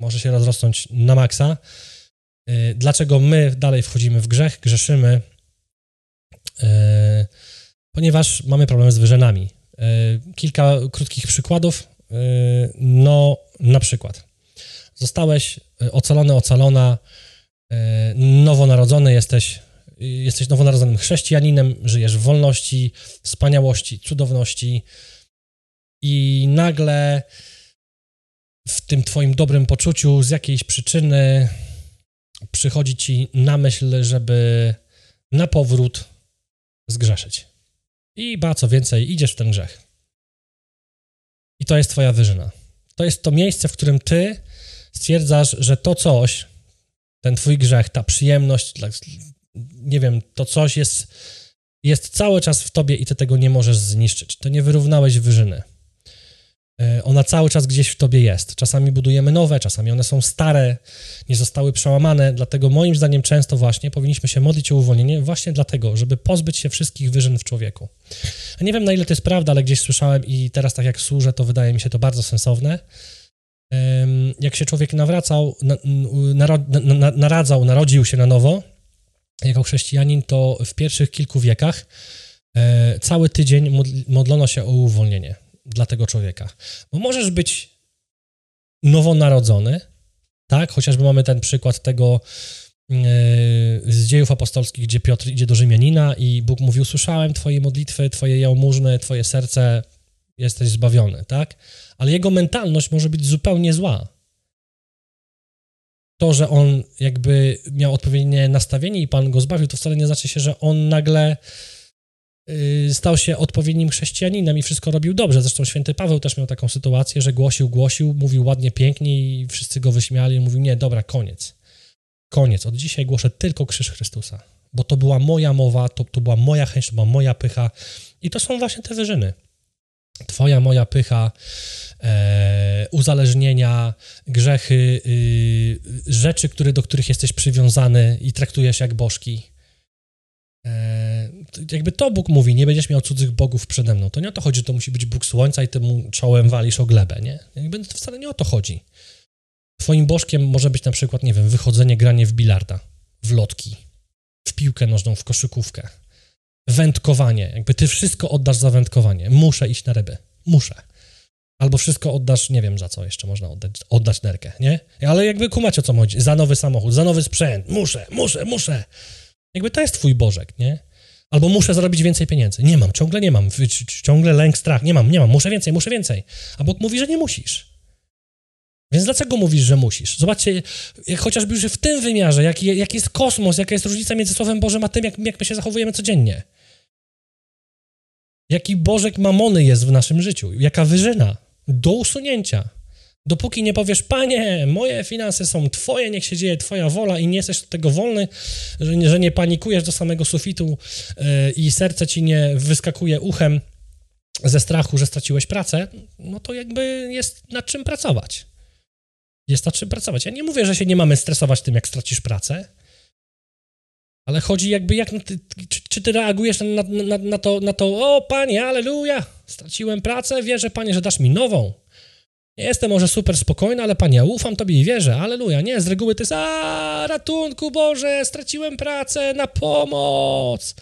może 0.00 0.20
się 0.20 0.30
rozrosnąć 0.30 0.88
na 0.90 1.14
maksa. 1.14 1.56
Y, 2.50 2.74
dlaczego 2.76 3.20
my 3.20 3.54
dalej 3.56 3.82
wchodzimy 3.82 4.20
w 4.20 4.26
grzech, 4.26 4.58
grzeszymy? 4.62 5.20
Y, 6.62 6.66
ponieważ 7.92 8.42
mamy 8.42 8.66
problem 8.66 8.92
z 8.92 8.98
wyżenami. 8.98 9.50
Y, 9.78 10.32
kilka 10.36 10.72
krótkich 10.92 11.26
przykładów. 11.26 11.88
No, 12.78 13.36
na 13.60 13.80
przykład, 13.80 14.24
zostałeś 14.94 15.60
ocalony, 15.92 16.34
ocalona, 16.34 16.98
nowonarodzony 18.14 19.12
jesteś 19.12 19.60
jesteś 19.98 20.48
nowonarodzonym 20.48 20.96
chrześcijaninem, 20.96 21.74
żyjesz 21.84 22.16
w 22.18 22.20
wolności, 22.20 22.92
wspaniałości, 23.22 24.00
cudowności 24.00 24.82
i 26.02 26.46
nagle 26.48 27.22
w 28.68 28.80
tym 28.80 29.04
twoim 29.04 29.34
dobrym 29.34 29.66
poczuciu 29.66 30.22
z 30.22 30.30
jakiejś 30.30 30.64
przyczyny 30.64 31.48
przychodzi 32.50 32.96
ci 32.96 33.28
na 33.34 33.58
myśl, 33.58 34.04
żeby 34.04 34.74
na 35.32 35.46
powrót 35.46 36.04
zgrzeszyć. 36.90 37.46
I 38.16 38.38
ba, 38.38 38.54
co 38.54 38.68
więcej, 38.68 39.12
idziesz 39.12 39.32
w 39.32 39.36
ten 39.36 39.50
grzech. 39.50 39.82
I 41.60 41.64
to 41.64 41.76
jest 41.76 41.90
twoja 41.90 42.12
wyżyna. 42.12 42.50
To 42.94 43.04
jest 43.04 43.22
to 43.22 43.30
miejsce, 43.30 43.68
w 43.68 43.72
którym 43.72 43.98
ty 43.98 44.40
stwierdzasz, 44.92 45.56
że 45.58 45.76
to 45.76 45.94
coś, 45.94 46.46
ten 47.20 47.36
twój 47.36 47.58
grzech, 47.58 47.88
ta 47.88 48.02
przyjemność, 48.02 48.74
nie 49.72 50.00
wiem, 50.00 50.22
to 50.34 50.44
coś 50.44 50.76
jest, 50.76 51.06
jest 51.82 52.08
cały 52.08 52.40
czas 52.40 52.62
w 52.62 52.70
tobie 52.70 52.96
i 52.96 53.06
ty 53.06 53.14
tego 53.14 53.36
nie 53.36 53.50
możesz 53.50 53.76
zniszczyć. 53.76 54.36
To 54.36 54.48
nie 54.48 54.62
wyrównałeś 54.62 55.18
wyżyny. 55.18 55.62
E, 56.80 57.04
ona 57.04 57.24
cały 57.24 57.50
czas 57.50 57.66
gdzieś 57.66 57.88
w 57.88 57.96
tobie 57.96 58.20
jest. 58.20 58.54
Czasami 58.54 58.92
budujemy 58.92 59.32
nowe, 59.32 59.60
czasami 59.60 59.90
one 59.90 60.04
są 60.04 60.20
stare, 60.20 60.76
nie 61.28 61.36
zostały 61.36 61.72
przełamane, 61.72 62.32
dlatego 62.32 62.70
moim 62.70 62.96
zdaniem 62.96 63.22
często 63.22 63.56
właśnie 63.56 63.90
powinniśmy 63.90 64.28
się 64.28 64.40
modlić 64.40 64.72
o 64.72 64.76
uwolnienie 64.76 65.20
właśnie 65.20 65.52
dlatego, 65.52 65.96
żeby 65.96 66.16
pozbyć 66.16 66.56
się 66.56 66.68
wszystkich 66.68 67.10
wyżyn 67.10 67.38
w 67.38 67.44
człowieku. 67.44 67.88
nie 68.60 68.72
wiem 68.72 68.84
na 68.84 68.92
ile 68.92 69.04
to 69.04 69.12
jest 69.12 69.22
prawda, 69.22 69.52
ale 69.52 69.62
gdzieś 69.62 69.80
słyszałem 69.80 70.24
i 70.24 70.50
teraz 70.50 70.74
tak 70.74 70.86
jak 70.86 71.00
służę, 71.00 71.32
to 71.32 71.44
wydaje 71.44 71.72
mi 71.72 71.80
się 71.80 71.90
to 71.90 71.98
bardzo 71.98 72.22
sensowne. 72.22 72.78
Jak 74.40 74.56
się 74.56 74.64
człowiek 74.64 74.92
nawracał, 74.92 75.56
naradzał, 77.16 77.64
narodził 77.64 78.04
się 78.04 78.16
na 78.16 78.26
nowo, 78.26 78.62
jako 79.44 79.62
chrześcijanin, 79.62 80.22
to 80.22 80.58
w 80.64 80.74
pierwszych 80.74 81.10
kilku 81.10 81.40
wiekach 81.40 81.86
e, 82.56 82.98
cały 82.98 83.28
tydzień 83.28 83.82
modlono 84.08 84.46
się 84.46 84.64
o 84.64 84.70
uwolnienie 84.70 85.43
dla 85.66 85.86
tego 85.86 86.06
człowieka. 86.06 86.48
Bo 86.92 86.98
możesz 86.98 87.30
być 87.30 87.70
nowonarodzony, 88.82 89.80
tak? 90.46 90.72
Chociażby 90.72 91.04
mamy 91.04 91.22
ten 91.22 91.40
przykład 91.40 91.82
tego 91.82 92.20
e, 92.90 92.94
z 93.84 94.06
dziejów 94.06 94.30
apostolskich, 94.30 94.84
gdzie 94.84 95.00
Piotr 95.00 95.28
idzie 95.28 95.46
do 95.46 95.54
Rzymianina 95.54 96.14
i 96.14 96.42
Bóg 96.42 96.60
mówi, 96.60 96.80
usłyszałem 96.80 97.34
twoje 97.34 97.60
modlitwy, 97.60 98.10
twoje 98.10 98.40
jałmużny, 98.40 98.98
twoje 98.98 99.24
serce, 99.24 99.82
jesteś 100.38 100.68
zbawiony, 100.68 101.24
tak? 101.24 101.54
Ale 101.98 102.12
jego 102.12 102.30
mentalność 102.30 102.90
może 102.90 103.08
być 103.08 103.26
zupełnie 103.26 103.72
zła 103.72 104.14
to, 106.18 106.32
że 106.32 106.48
on 106.48 106.82
jakby 107.00 107.58
miał 107.72 107.94
odpowiednie 107.94 108.48
nastawienie 108.48 109.00
i 109.00 109.08
Pan 109.08 109.30
go 109.30 109.40
zbawił, 109.40 109.66
to 109.66 109.76
wcale 109.76 109.96
nie 109.96 110.06
znaczy 110.06 110.28
się, 110.28 110.40
że 110.40 110.60
on 110.60 110.88
nagle 110.88 111.36
stał 112.92 113.16
się 113.16 113.36
odpowiednim 113.36 113.88
chrześcijaninem 113.88 114.58
i 114.58 114.62
wszystko 114.62 114.90
robił 114.90 115.14
dobrze. 115.14 115.42
Zresztą 115.42 115.64
święty 115.64 115.94
Paweł 115.94 116.20
też 116.20 116.36
miał 116.36 116.46
taką 116.46 116.68
sytuację, 116.68 117.22
że 117.22 117.32
głosił, 117.32 117.68
głosił, 117.68 118.14
mówił 118.14 118.44
ładnie, 118.44 118.70
pięknie 118.70 119.40
i 119.40 119.46
wszyscy 119.46 119.80
go 119.80 119.92
wyśmiali 119.92 120.40
mówił, 120.40 120.60
nie, 120.60 120.76
dobra, 120.76 121.02
koniec. 121.02 121.54
Koniec. 122.28 122.66
Od 122.66 122.74
dzisiaj 122.74 123.06
głoszę 123.06 123.30
tylko 123.30 123.66
krzyż 123.66 123.90
Chrystusa, 123.90 124.42
bo 124.72 124.84
to 124.84 124.96
była 124.96 125.18
moja 125.18 125.52
mowa, 125.52 125.88
to, 125.88 126.04
to 126.04 126.20
była 126.20 126.36
moja 126.36 126.66
chęć, 126.66 126.86
to 126.86 126.92
była 126.92 127.06
moja 127.06 127.34
pycha 127.34 127.70
i 128.22 128.30
to 128.30 128.40
są 128.40 128.58
właśnie 128.58 128.82
te 128.82 128.94
wyżyny. 128.94 129.32
Twoja, 130.26 130.60
moja 130.60 130.86
pycha, 130.86 131.32
e, 132.02 132.86
uzależnienia, 132.90 133.94
grzechy, 134.26 135.00
y, 135.06 135.80
rzeczy, 136.06 136.48
które, 136.48 136.72
do 136.72 136.82
których 136.82 137.08
jesteś 137.08 137.32
przywiązany 137.32 138.18
i 138.20 138.32
traktujesz 138.32 138.80
jak 138.80 138.94
bożki. 138.94 139.53
Jakby 141.72 141.92
to 141.92 142.10
Bóg 142.10 142.28
mówi, 142.28 142.54
nie 142.54 142.66
będziesz 142.66 142.88
miał 142.88 143.00
cudzych 143.00 143.30
bogów 143.30 143.66
przede 143.66 143.94
mną. 143.94 144.10
To 144.10 144.20
nie 144.20 144.28
o 144.28 144.32
to 144.32 144.40
chodzi, 144.40 144.60
że 144.60 144.64
to 144.64 144.72
musi 144.72 144.90
być 144.90 145.06
Bóg 145.06 145.26
Słońca 145.26 145.62
i 145.62 145.68
ty 145.68 145.80
mu 145.80 146.10
czołem 146.10 146.48
walisz 146.48 146.80
o 146.80 146.86
glebę, 146.86 147.20
nie? 147.22 147.38
Jakby 147.56 147.84
to 147.84 147.94
wcale 147.94 148.18
nie 148.18 148.28
o 148.28 148.34
to 148.34 148.44
chodzi. 148.44 148.84
Twoim 149.80 150.06
bożkiem 150.06 150.48
może 150.48 150.70
być 150.70 150.84
na 150.84 150.92
przykład, 150.92 151.22
nie 151.22 151.34
wiem, 151.34 151.48
wychodzenie, 151.48 151.96
granie 151.96 152.26
w 152.26 152.32
bilarda, 152.32 152.80
w 153.22 153.32
lotki, 153.32 153.76
w 154.48 154.52
piłkę 154.52 154.86
nożną, 154.86 155.14
w 155.14 155.24
koszykówkę 155.24 155.88
wędkowanie. 156.68 157.52
Jakby 157.54 157.74
ty 157.74 157.88
wszystko 157.88 158.30
oddasz 158.30 158.56
za 158.56 158.70
wędkowanie. 158.70 159.30
Muszę 159.30 159.68
iść 159.68 159.84
na 159.84 159.92
ryby. 159.92 160.16
Muszę. 160.46 160.74
Albo 161.60 161.78
wszystko 161.78 162.14
oddasz, 162.14 162.50
nie 162.50 162.62
wiem 162.62 162.78
za 162.78 162.88
co 162.88 163.04
jeszcze 163.04 163.26
można 163.26 163.48
oddać, 163.48 163.72
oddać 163.90 164.22
nerkę, 164.22 164.52
nie? 164.60 164.80
Ale 165.06 165.26
jakby 165.26 165.48
kumacie 165.48 165.80
o 165.80 165.82
co 165.82 165.94
chodzi. 165.94 166.20
Za 166.20 166.34
nowy 166.34 166.56
samochód, 166.56 166.94
za 166.94 167.04
nowy 167.04 167.22
sprzęt. 167.22 167.68
Muszę, 167.68 168.06
muszę, 168.10 168.44
muszę. 168.44 168.84
Jakby 169.54 169.70
to 169.70 169.80
jest 169.80 169.94
twój 169.94 170.14
bożek, 170.14 170.58
nie? 170.58 170.78
Albo 171.34 171.48
muszę 171.48 171.74
zarobić 171.74 172.02
więcej 172.02 172.26
pieniędzy. 172.26 172.62
Nie 172.62 172.78
mam, 172.78 172.92
ciągle 172.92 173.20
nie 173.20 173.30
mam. 173.30 173.48
Ciągle 174.02 174.32
lęk, 174.32 174.58
strach. 174.58 174.82
Nie 174.82 174.94
mam, 174.94 175.10
nie 175.10 175.20
mam. 175.20 175.30
Muszę 175.30 175.50
więcej, 175.50 175.72
muszę 175.72 175.90
więcej. 175.90 176.22
A 176.58 176.64
Bóg 176.64 176.80
mówi, 176.80 176.98
że 176.98 177.06
nie 177.06 177.16
musisz. 177.16 177.66
Więc 178.92 179.04
dlaczego 179.04 179.36
mówisz, 179.36 179.62
że 179.62 179.76
musisz? 179.76 180.18
Zobaczcie, 180.18 180.62
jak 181.06 181.20
chociażby 181.20 181.54
już 181.54 181.64
w 181.64 181.76
tym 181.76 182.00
wymiarze, 182.00 182.42
jaki, 182.42 182.66
jest 182.94 183.10
kosmos, 183.10 183.58
jaka 183.58 183.74
jest 183.74 183.84
różnica 183.84 184.14
między 184.14 184.34
Słowem 184.34 184.60
Bożym 184.60 184.84
a 184.84 184.88
tym, 184.88 185.04
jak, 185.04 185.18
jak 185.18 185.40
my 185.40 185.46
się 185.46 185.54
zachowujemy 185.54 185.92
codziennie. 185.92 186.42
Jaki 188.50 188.76
bożek 188.76 189.18
mamony 189.18 189.64
jest 189.64 189.86
w 189.86 189.92
naszym 189.92 190.22
życiu, 190.22 190.52
jaka 190.52 190.84
wyżyna 190.84 191.36
do 191.68 191.92
usunięcia. 191.92 192.68
Dopóki 193.26 193.62
nie 193.62 193.72
powiesz, 193.72 194.02
panie, 194.02 194.66
moje 194.66 195.04
finanse 195.04 195.46
są 195.46 195.70
twoje, 195.70 196.10
niech 196.10 196.24
się 196.24 196.36
dzieje 196.36 196.56
twoja 196.56 196.88
wola 196.88 197.18
i 197.18 197.26
nie 197.26 197.36
jesteś 197.36 197.62
od 197.62 197.68
tego 197.68 197.90
wolny, 197.90 198.28
że 198.80 198.96
nie, 198.96 199.08
że 199.08 199.20
nie 199.20 199.30
panikujesz 199.30 199.82
do 199.82 199.92
samego 199.92 200.24
sufitu 200.24 200.78
yy, 201.16 201.50
i 201.50 201.70
serce 201.70 202.06
ci 202.06 202.22
nie 202.22 202.52
wyskakuje 202.56 203.20
uchem 203.20 203.60
ze 204.44 204.60
strachu, 204.60 204.98
że 204.98 205.06
straciłeś 205.06 205.46
pracę, 205.46 205.88
no 206.18 206.40
to 206.40 206.54
jakby 206.54 207.08
jest 207.10 207.52
nad 207.52 207.66
czym 207.66 207.84
pracować. 207.84 208.46
Jest 209.48 209.66
nad 209.66 209.74
czym 209.74 209.88
pracować. 209.88 210.24
Ja 210.24 210.30
nie 210.30 210.42
mówię, 210.42 210.66
że 210.66 210.76
się 210.76 210.86
nie 210.86 210.96
mamy 210.96 211.16
stresować 211.16 211.62
tym, 211.62 211.74
jak 211.74 211.88
stracisz 211.88 212.20
pracę, 212.20 212.68
Ale 214.26 214.40
chodzi 214.40 214.70
jakby, 214.70 214.94
jak, 214.94 215.10
ty, 215.10 215.38
czy, 215.68 215.80
czy, 215.88 216.02
ty 216.02 216.12
reagujesz 216.12 216.60
na, 216.60 216.82
na, 216.82 217.18
na, 217.18 217.38
to, 217.38 217.60
na 217.60 217.72
to, 217.72 218.16
o 218.16 218.22
panie, 218.22 218.66
aleluja, 218.66 219.26
straciłem 219.46 220.02
pracę, 220.02 220.42
wierzę 220.42 220.70
panie, 220.70 220.94
że 220.94 221.00
dasz 221.00 221.20
mi 221.20 221.30
nową. 221.30 221.83
Jestem 222.56 222.90
może 222.90 223.08
super 223.08 223.36
spokojny, 223.36 223.82
ale 223.82 223.96
panie, 223.96 224.16
ja 224.16 224.24
ufam 224.24 224.56
tobie 224.56 224.80
i 224.80 224.84
wierzę, 224.84 225.16
aleluja. 225.16 225.60
Nie, 225.60 225.80
z 225.80 225.86
reguły 225.86 226.14
to 226.14 226.22
jest, 226.22 226.32
ratunku 227.08 227.70
Boże, 227.70 228.24
straciłem 228.24 228.76
pracę, 228.76 229.34
na 229.34 229.46
pomoc. 229.46 230.74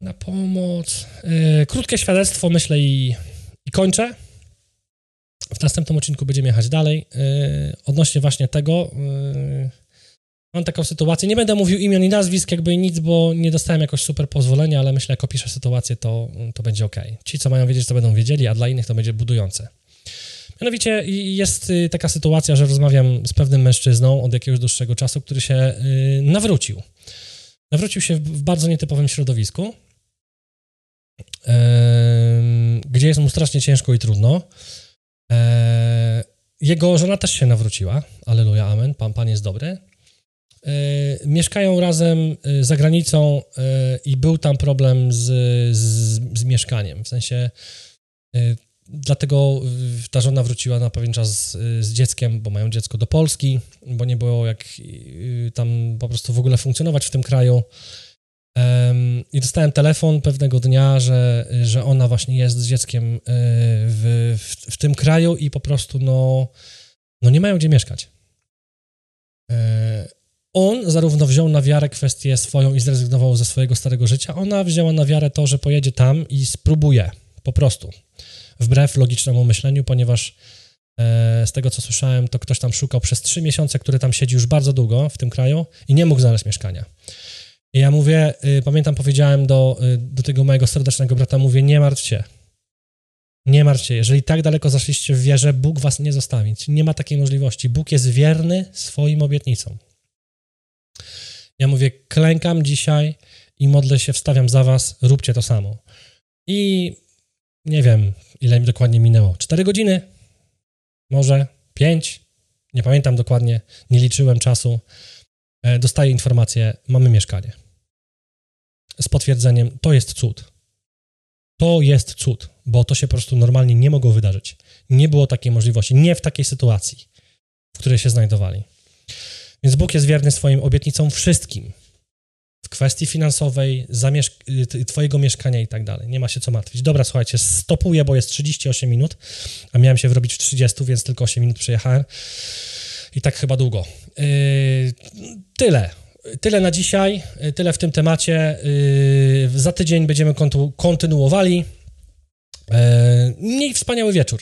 Na 0.00 0.14
pomoc. 0.14 1.06
Yy, 1.24 1.66
krótkie 1.66 1.98
świadectwo, 1.98 2.50
myślę, 2.50 2.78
i, 2.78 3.14
i 3.66 3.70
kończę. 3.70 4.14
W 5.54 5.62
następnym 5.62 5.98
odcinku 5.98 6.26
będziemy 6.26 6.48
jechać 6.48 6.68
dalej. 6.68 7.06
Yy, 7.14 7.76
odnośnie 7.84 8.20
właśnie 8.20 8.48
tego, 8.48 8.90
yy, 8.96 9.70
mam 10.54 10.64
taką 10.64 10.84
sytuację. 10.84 11.28
Nie 11.28 11.36
będę 11.36 11.54
mówił 11.54 11.78
imion 11.78 12.04
i 12.04 12.08
nazwisk, 12.08 12.50
jakby 12.50 12.76
nic, 12.76 12.98
bo 12.98 13.32
nie 13.34 13.50
dostałem 13.50 13.80
jakoś 13.80 14.02
super 14.02 14.28
pozwolenia, 14.28 14.80
ale 14.80 14.92
myślę, 14.92 15.12
jak 15.12 15.24
opiszę 15.24 15.48
sytuację, 15.48 15.96
to, 15.96 16.28
to 16.54 16.62
będzie 16.62 16.84
ok. 16.84 16.96
Ci, 17.24 17.38
co 17.38 17.50
mają 17.50 17.66
wiedzieć, 17.66 17.86
to 17.86 17.94
będą 17.94 18.14
wiedzieli, 18.14 18.46
a 18.46 18.54
dla 18.54 18.68
innych 18.68 18.86
to 18.86 18.94
będzie 18.94 19.12
budujące. 19.12 19.68
Mianowicie 20.60 21.02
jest 21.06 21.70
y, 21.70 21.88
taka 21.88 22.08
sytuacja, 22.08 22.56
że 22.56 22.66
rozmawiam 22.66 23.26
z 23.26 23.32
pewnym 23.32 23.62
mężczyzną 23.62 24.22
od 24.22 24.32
jakiegoś 24.32 24.60
dłuższego 24.60 24.94
czasu, 24.94 25.20
który 25.20 25.40
się 25.40 25.54
y, 25.54 26.22
nawrócił. 26.22 26.82
Nawrócił 27.72 28.02
się 28.02 28.16
w 28.16 28.42
bardzo 28.42 28.68
nietypowym 28.68 29.08
środowisku, 29.08 29.74
gdzie 32.90 33.08
jest 33.08 33.20
mu 33.20 33.30
strasznie 33.30 33.60
ciężko 33.60 33.94
i 33.94 33.98
trudno. 33.98 34.42
E, 35.32 36.24
jego 36.60 36.98
żona 36.98 37.16
też 37.16 37.32
się 37.32 37.46
nawróciła. 37.46 38.02
Aleluja, 38.26 38.66
amen. 38.66 38.94
Pan, 38.94 39.12
pan 39.12 39.28
jest 39.28 39.42
dobry. 39.42 39.66
E, 39.66 39.78
mieszkają 41.26 41.80
razem 41.80 42.36
y, 42.46 42.64
za 42.64 42.76
granicą 42.76 43.42
i 44.04 44.16
był 44.16 44.38
tam 44.38 44.56
problem 44.56 45.12
z, 45.12 45.26
z, 45.76 46.20
z 46.38 46.44
mieszkaniem. 46.44 47.04
W 47.04 47.08
sensie 47.08 47.50
dlatego 48.88 49.60
y, 50.04 50.08
ta 50.10 50.20
żona 50.20 50.42
wróciła 50.42 50.78
na 50.78 50.90
pewien 50.90 51.12
czas 51.12 51.50
z, 51.50 51.56
z, 51.84 51.92
dzieckiem, 51.92 52.40
bo 52.40 52.50
mają 52.50 52.70
dziecko 52.70 52.98
do 52.98 53.06
Polski, 53.06 53.60
bo 53.86 54.04
nie 54.04 54.16
było 54.16 54.46
jak 54.46 54.64
y, 54.78 55.52
tam 55.54 55.96
po 56.00 56.08
prostu 56.08 56.32
w 56.32 56.38
ogóle 56.38 56.56
funkcjonować 56.56 57.06
w 57.06 57.10
tym 57.10 57.22
kraju. 57.22 57.62
I 59.32 59.40
dostałem 59.40 59.72
telefon 59.72 60.20
pewnego 60.20 60.60
dnia, 60.60 61.00
że, 61.00 61.48
że 61.62 61.84
ona 61.84 62.08
właśnie 62.08 62.36
jest 62.36 62.58
z 62.58 62.66
dzieckiem 62.66 63.14
y, 63.14 63.20
w, 63.26 64.36
w, 64.38 64.74
w 64.74 64.76
tym 64.76 64.94
kraju 64.94 65.36
i 65.36 65.50
po 65.50 65.60
prostu 65.60 65.98
no, 65.98 66.48
no 67.22 67.30
nie 67.30 67.40
mają 67.40 67.56
gdzie 67.56 67.68
mieszkać. 67.68 68.08
E, 69.50 70.08
on 70.52 70.90
zarówno 70.90 71.26
wziął 71.26 71.48
na 71.48 71.62
wiarę 71.62 71.88
kwestię 71.88 72.36
swoją 72.36 72.74
i 72.74 72.80
zrezygnował 72.80 73.36
ze 73.36 73.44
swojego 73.44 73.74
starego 73.74 74.06
życia, 74.06 74.34
ona 74.34 74.64
wzięła 74.64 74.92
na 74.92 75.04
wiarę 75.04 75.30
to, 75.30 75.46
że 75.46 75.58
pojedzie 75.58 75.92
tam 75.92 76.28
i 76.28 76.46
spróbuje 76.46 77.10
po 77.42 77.52
prostu 77.52 77.90
wbrew 78.60 78.96
logicznemu 78.96 79.44
myśleniu, 79.44 79.84
ponieważ 79.84 80.36
e, 81.00 81.46
z 81.46 81.52
tego 81.52 81.70
co 81.70 81.82
słyszałem, 81.82 82.28
to 82.28 82.38
ktoś 82.38 82.58
tam 82.58 82.72
szukał 82.72 83.00
przez 83.00 83.22
trzy 83.22 83.42
miesiące, 83.42 83.78
który 83.78 83.98
tam 83.98 84.12
siedzi 84.12 84.34
już 84.34 84.46
bardzo 84.46 84.72
długo 84.72 85.08
w 85.08 85.18
tym 85.18 85.30
kraju 85.30 85.66
i 85.88 85.94
nie 85.94 86.06
mógł 86.06 86.20
znaleźć 86.20 86.44
mieszkania. 86.44 86.84
I 87.72 87.78
ja 87.78 87.90
mówię, 87.90 88.34
y, 88.58 88.62
pamiętam, 88.62 88.94
powiedziałem 88.94 89.46
do, 89.46 89.78
y, 89.94 89.98
do 89.98 90.22
tego 90.22 90.44
mojego 90.44 90.66
serdecznego 90.66 91.16
brata, 91.16 91.38
mówię, 91.38 91.62
nie 91.62 91.80
martw 91.80 92.02
się. 92.02 92.24
Nie 93.46 93.64
martw 93.64 93.84
się, 93.84 93.94
jeżeli 93.94 94.22
tak 94.22 94.42
daleko 94.42 94.70
zaszliście 94.70 95.14
w 95.14 95.22
wierze, 95.22 95.52
Bóg 95.52 95.80
was 95.80 96.00
nie 96.00 96.12
zostawi. 96.12 96.54
Nie 96.68 96.84
ma 96.84 96.94
takiej 96.94 97.18
możliwości. 97.18 97.68
Bóg 97.68 97.92
jest 97.92 98.08
wierny 98.08 98.64
swoim 98.72 99.22
obietnicom. 99.22 99.78
Ja 101.58 101.68
mówię, 101.68 101.90
klękam 101.90 102.62
dzisiaj 102.62 103.14
i 103.58 103.68
modlę 103.68 103.98
się, 103.98 104.12
wstawiam 104.12 104.48
za 104.48 104.64
was, 104.64 104.98
róbcie 105.02 105.34
to 105.34 105.42
samo. 105.42 105.76
I 106.46 106.92
nie 107.68 107.82
wiem, 107.82 108.12
ile 108.40 108.60
mi 108.60 108.66
dokładnie 108.66 109.00
minęło. 109.00 109.36
Cztery 109.38 109.64
godziny? 109.64 110.00
Może 111.10 111.46
pięć? 111.74 112.20
Nie 112.74 112.82
pamiętam 112.82 113.16
dokładnie, 113.16 113.60
nie 113.90 114.00
liczyłem 114.00 114.38
czasu. 114.38 114.80
E, 115.62 115.78
dostaję 115.78 116.10
informację, 116.10 116.76
mamy 116.88 117.10
mieszkanie. 117.10 117.52
Z 119.00 119.08
potwierdzeniem, 119.08 119.78
to 119.80 119.92
jest 119.92 120.12
cud. 120.12 120.52
To 121.60 121.80
jest 121.82 122.14
cud, 122.14 122.48
bo 122.66 122.84
to 122.84 122.94
się 122.94 123.08
po 123.08 123.10
prostu 123.10 123.36
normalnie 123.36 123.74
nie 123.74 123.90
mogło 123.90 124.12
wydarzyć. 124.12 124.56
Nie 124.90 125.08
było 125.08 125.26
takiej 125.26 125.52
możliwości, 125.52 125.94
nie 125.94 126.14
w 126.14 126.20
takiej 126.20 126.44
sytuacji, 126.44 127.08
w 127.76 127.78
której 127.78 127.98
się 127.98 128.10
znajdowali. 128.10 128.62
Więc 129.62 129.76
Bóg 129.76 129.94
jest 129.94 130.06
wierny 130.06 130.30
swoim 130.30 130.62
obietnicom 130.62 131.10
wszystkim 131.10 131.72
kwestii 132.68 133.06
finansowej, 133.06 133.86
zamieszk- 133.90 134.84
twojego 134.86 135.18
mieszkania 135.18 135.60
i 135.60 135.66
tak 135.66 135.84
dalej. 135.84 136.08
Nie 136.08 136.20
ma 136.20 136.28
się 136.28 136.40
co 136.40 136.50
martwić. 136.50 136.82
Dobra, 136.82 137.04
słuchajcie, 137.04 137.38
stopuję, 137.38 138.04
bo 138.04 138.16
jest 138.16 138.28
38 138.30 138.90
minut, 138.90 139.16
a 139.72 139.78
miałem 139.78 139.96
się 139.96 140.08
wyrobić 140.08 140.34
w 140.34 140.38
30, 140.38 140.84
więc 140.84 141.02
tylko 141.04 141.24
8 141.24 141.40
minut 141.40 141.58
przejechałem. 141.58 142.04
I 143.14 143.20
tak 143.20 143.36
chyba 143.36 143.56
długo. 143.56 143.84
Yy, 144.18 144.24
tyle. 145.58 145.90
Tyle 146.40 146.60
na 146.60 146.70
dzisiaj, 146.70 147.22
yy, 147.40 147.52
tyle 147.52 147.72
w 147.72 147.78
tym 147.78 147.92
temacie. 147.92 148.58
Yy, 149.52 149.60
za 149.60 149.72
tydzień 149.72 150.06
będziemy 150.06 150.34
kontynuowali. 150.76 151.64
Yy, 152.70 152.76
miej 153.40 153.74
wspaniały 153.74 154.12
wieczór. 154.12 154.40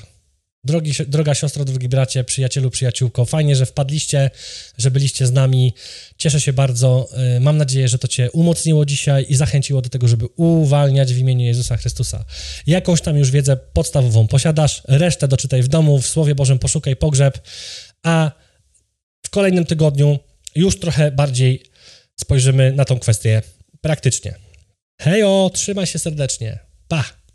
Drogi, 0.66 0.92
droga 1.08 1.34
siostro, 1.34 1.64
drogi 1.64 1.88
bracie, 1.88 2.24
przyjacielu, 2.24 2.70
przyjaciółko, 2.70 3.24
fajnie, 3.24 3.56
że 3.56 3.66
wpadliście, 3.66 4.30
że 4.78 4.90
byliście 4.90 5.26
z 5.26 5.32
nami. 5.32 5.74
Cieszę 6.18 6.40
się 6.40 6.52
bardzo. 6.52 7.08
Y, 7.36 7.40
mam 7.40 7.56
nadzieję, 7.56 7.88
że 7.88 7.98
to 7.98 8.08
Cię 8.08 8.30
umocniło 8.30 8.86
dzisiaj 8.86 9.26
i 9.28 9.36
zachęciło 9.36 9.82
do 9.82 9.88
tego, 9.88 10.08
żeby 10.08 10.26
uwalniać 10.36 11.14
w 11.14 11.18
imieniu 11.18 11.46
Jezusa 11.46 11.76
Chrystusa. 11.76 12.24
Jakąś 12.66 13.00
tam 13.00 13.16
już 13.16 13.30
wiedzę 13.30 13.56
podstawową 13.56 14.26
posiadasz, 14.26 14.82
resztę 14.88 15.28
doczytaj 15.28 15.62
w 15.62 15.68
domu, 15.68 16.00
w 16.00 16.06
Słowie 16.06 16.34
Bożym 16.34 16.58
poszukaj 16.58 16.96
pogrzeb, 16.96 17.38
a 18.02 18.30
w 19.26 19.30
kolejnym 19.30 19.66
tygodniu 19.66 20.18
już 20.54 20.78
trochę 20.80 21.10
bardziej 21.10 21.62
spojrzymy 22.20 22.72
na 22.72 22.84
tą 22.84 22.98
kwestię 22.98 23.42
praktycznie. 23.80 24.34
Hejo, 25.00 25.50
trzymaj 25.54 25.86
się 25.86 25.98
serdecznie. 25.98 26.58
Pa! 26.88 27.25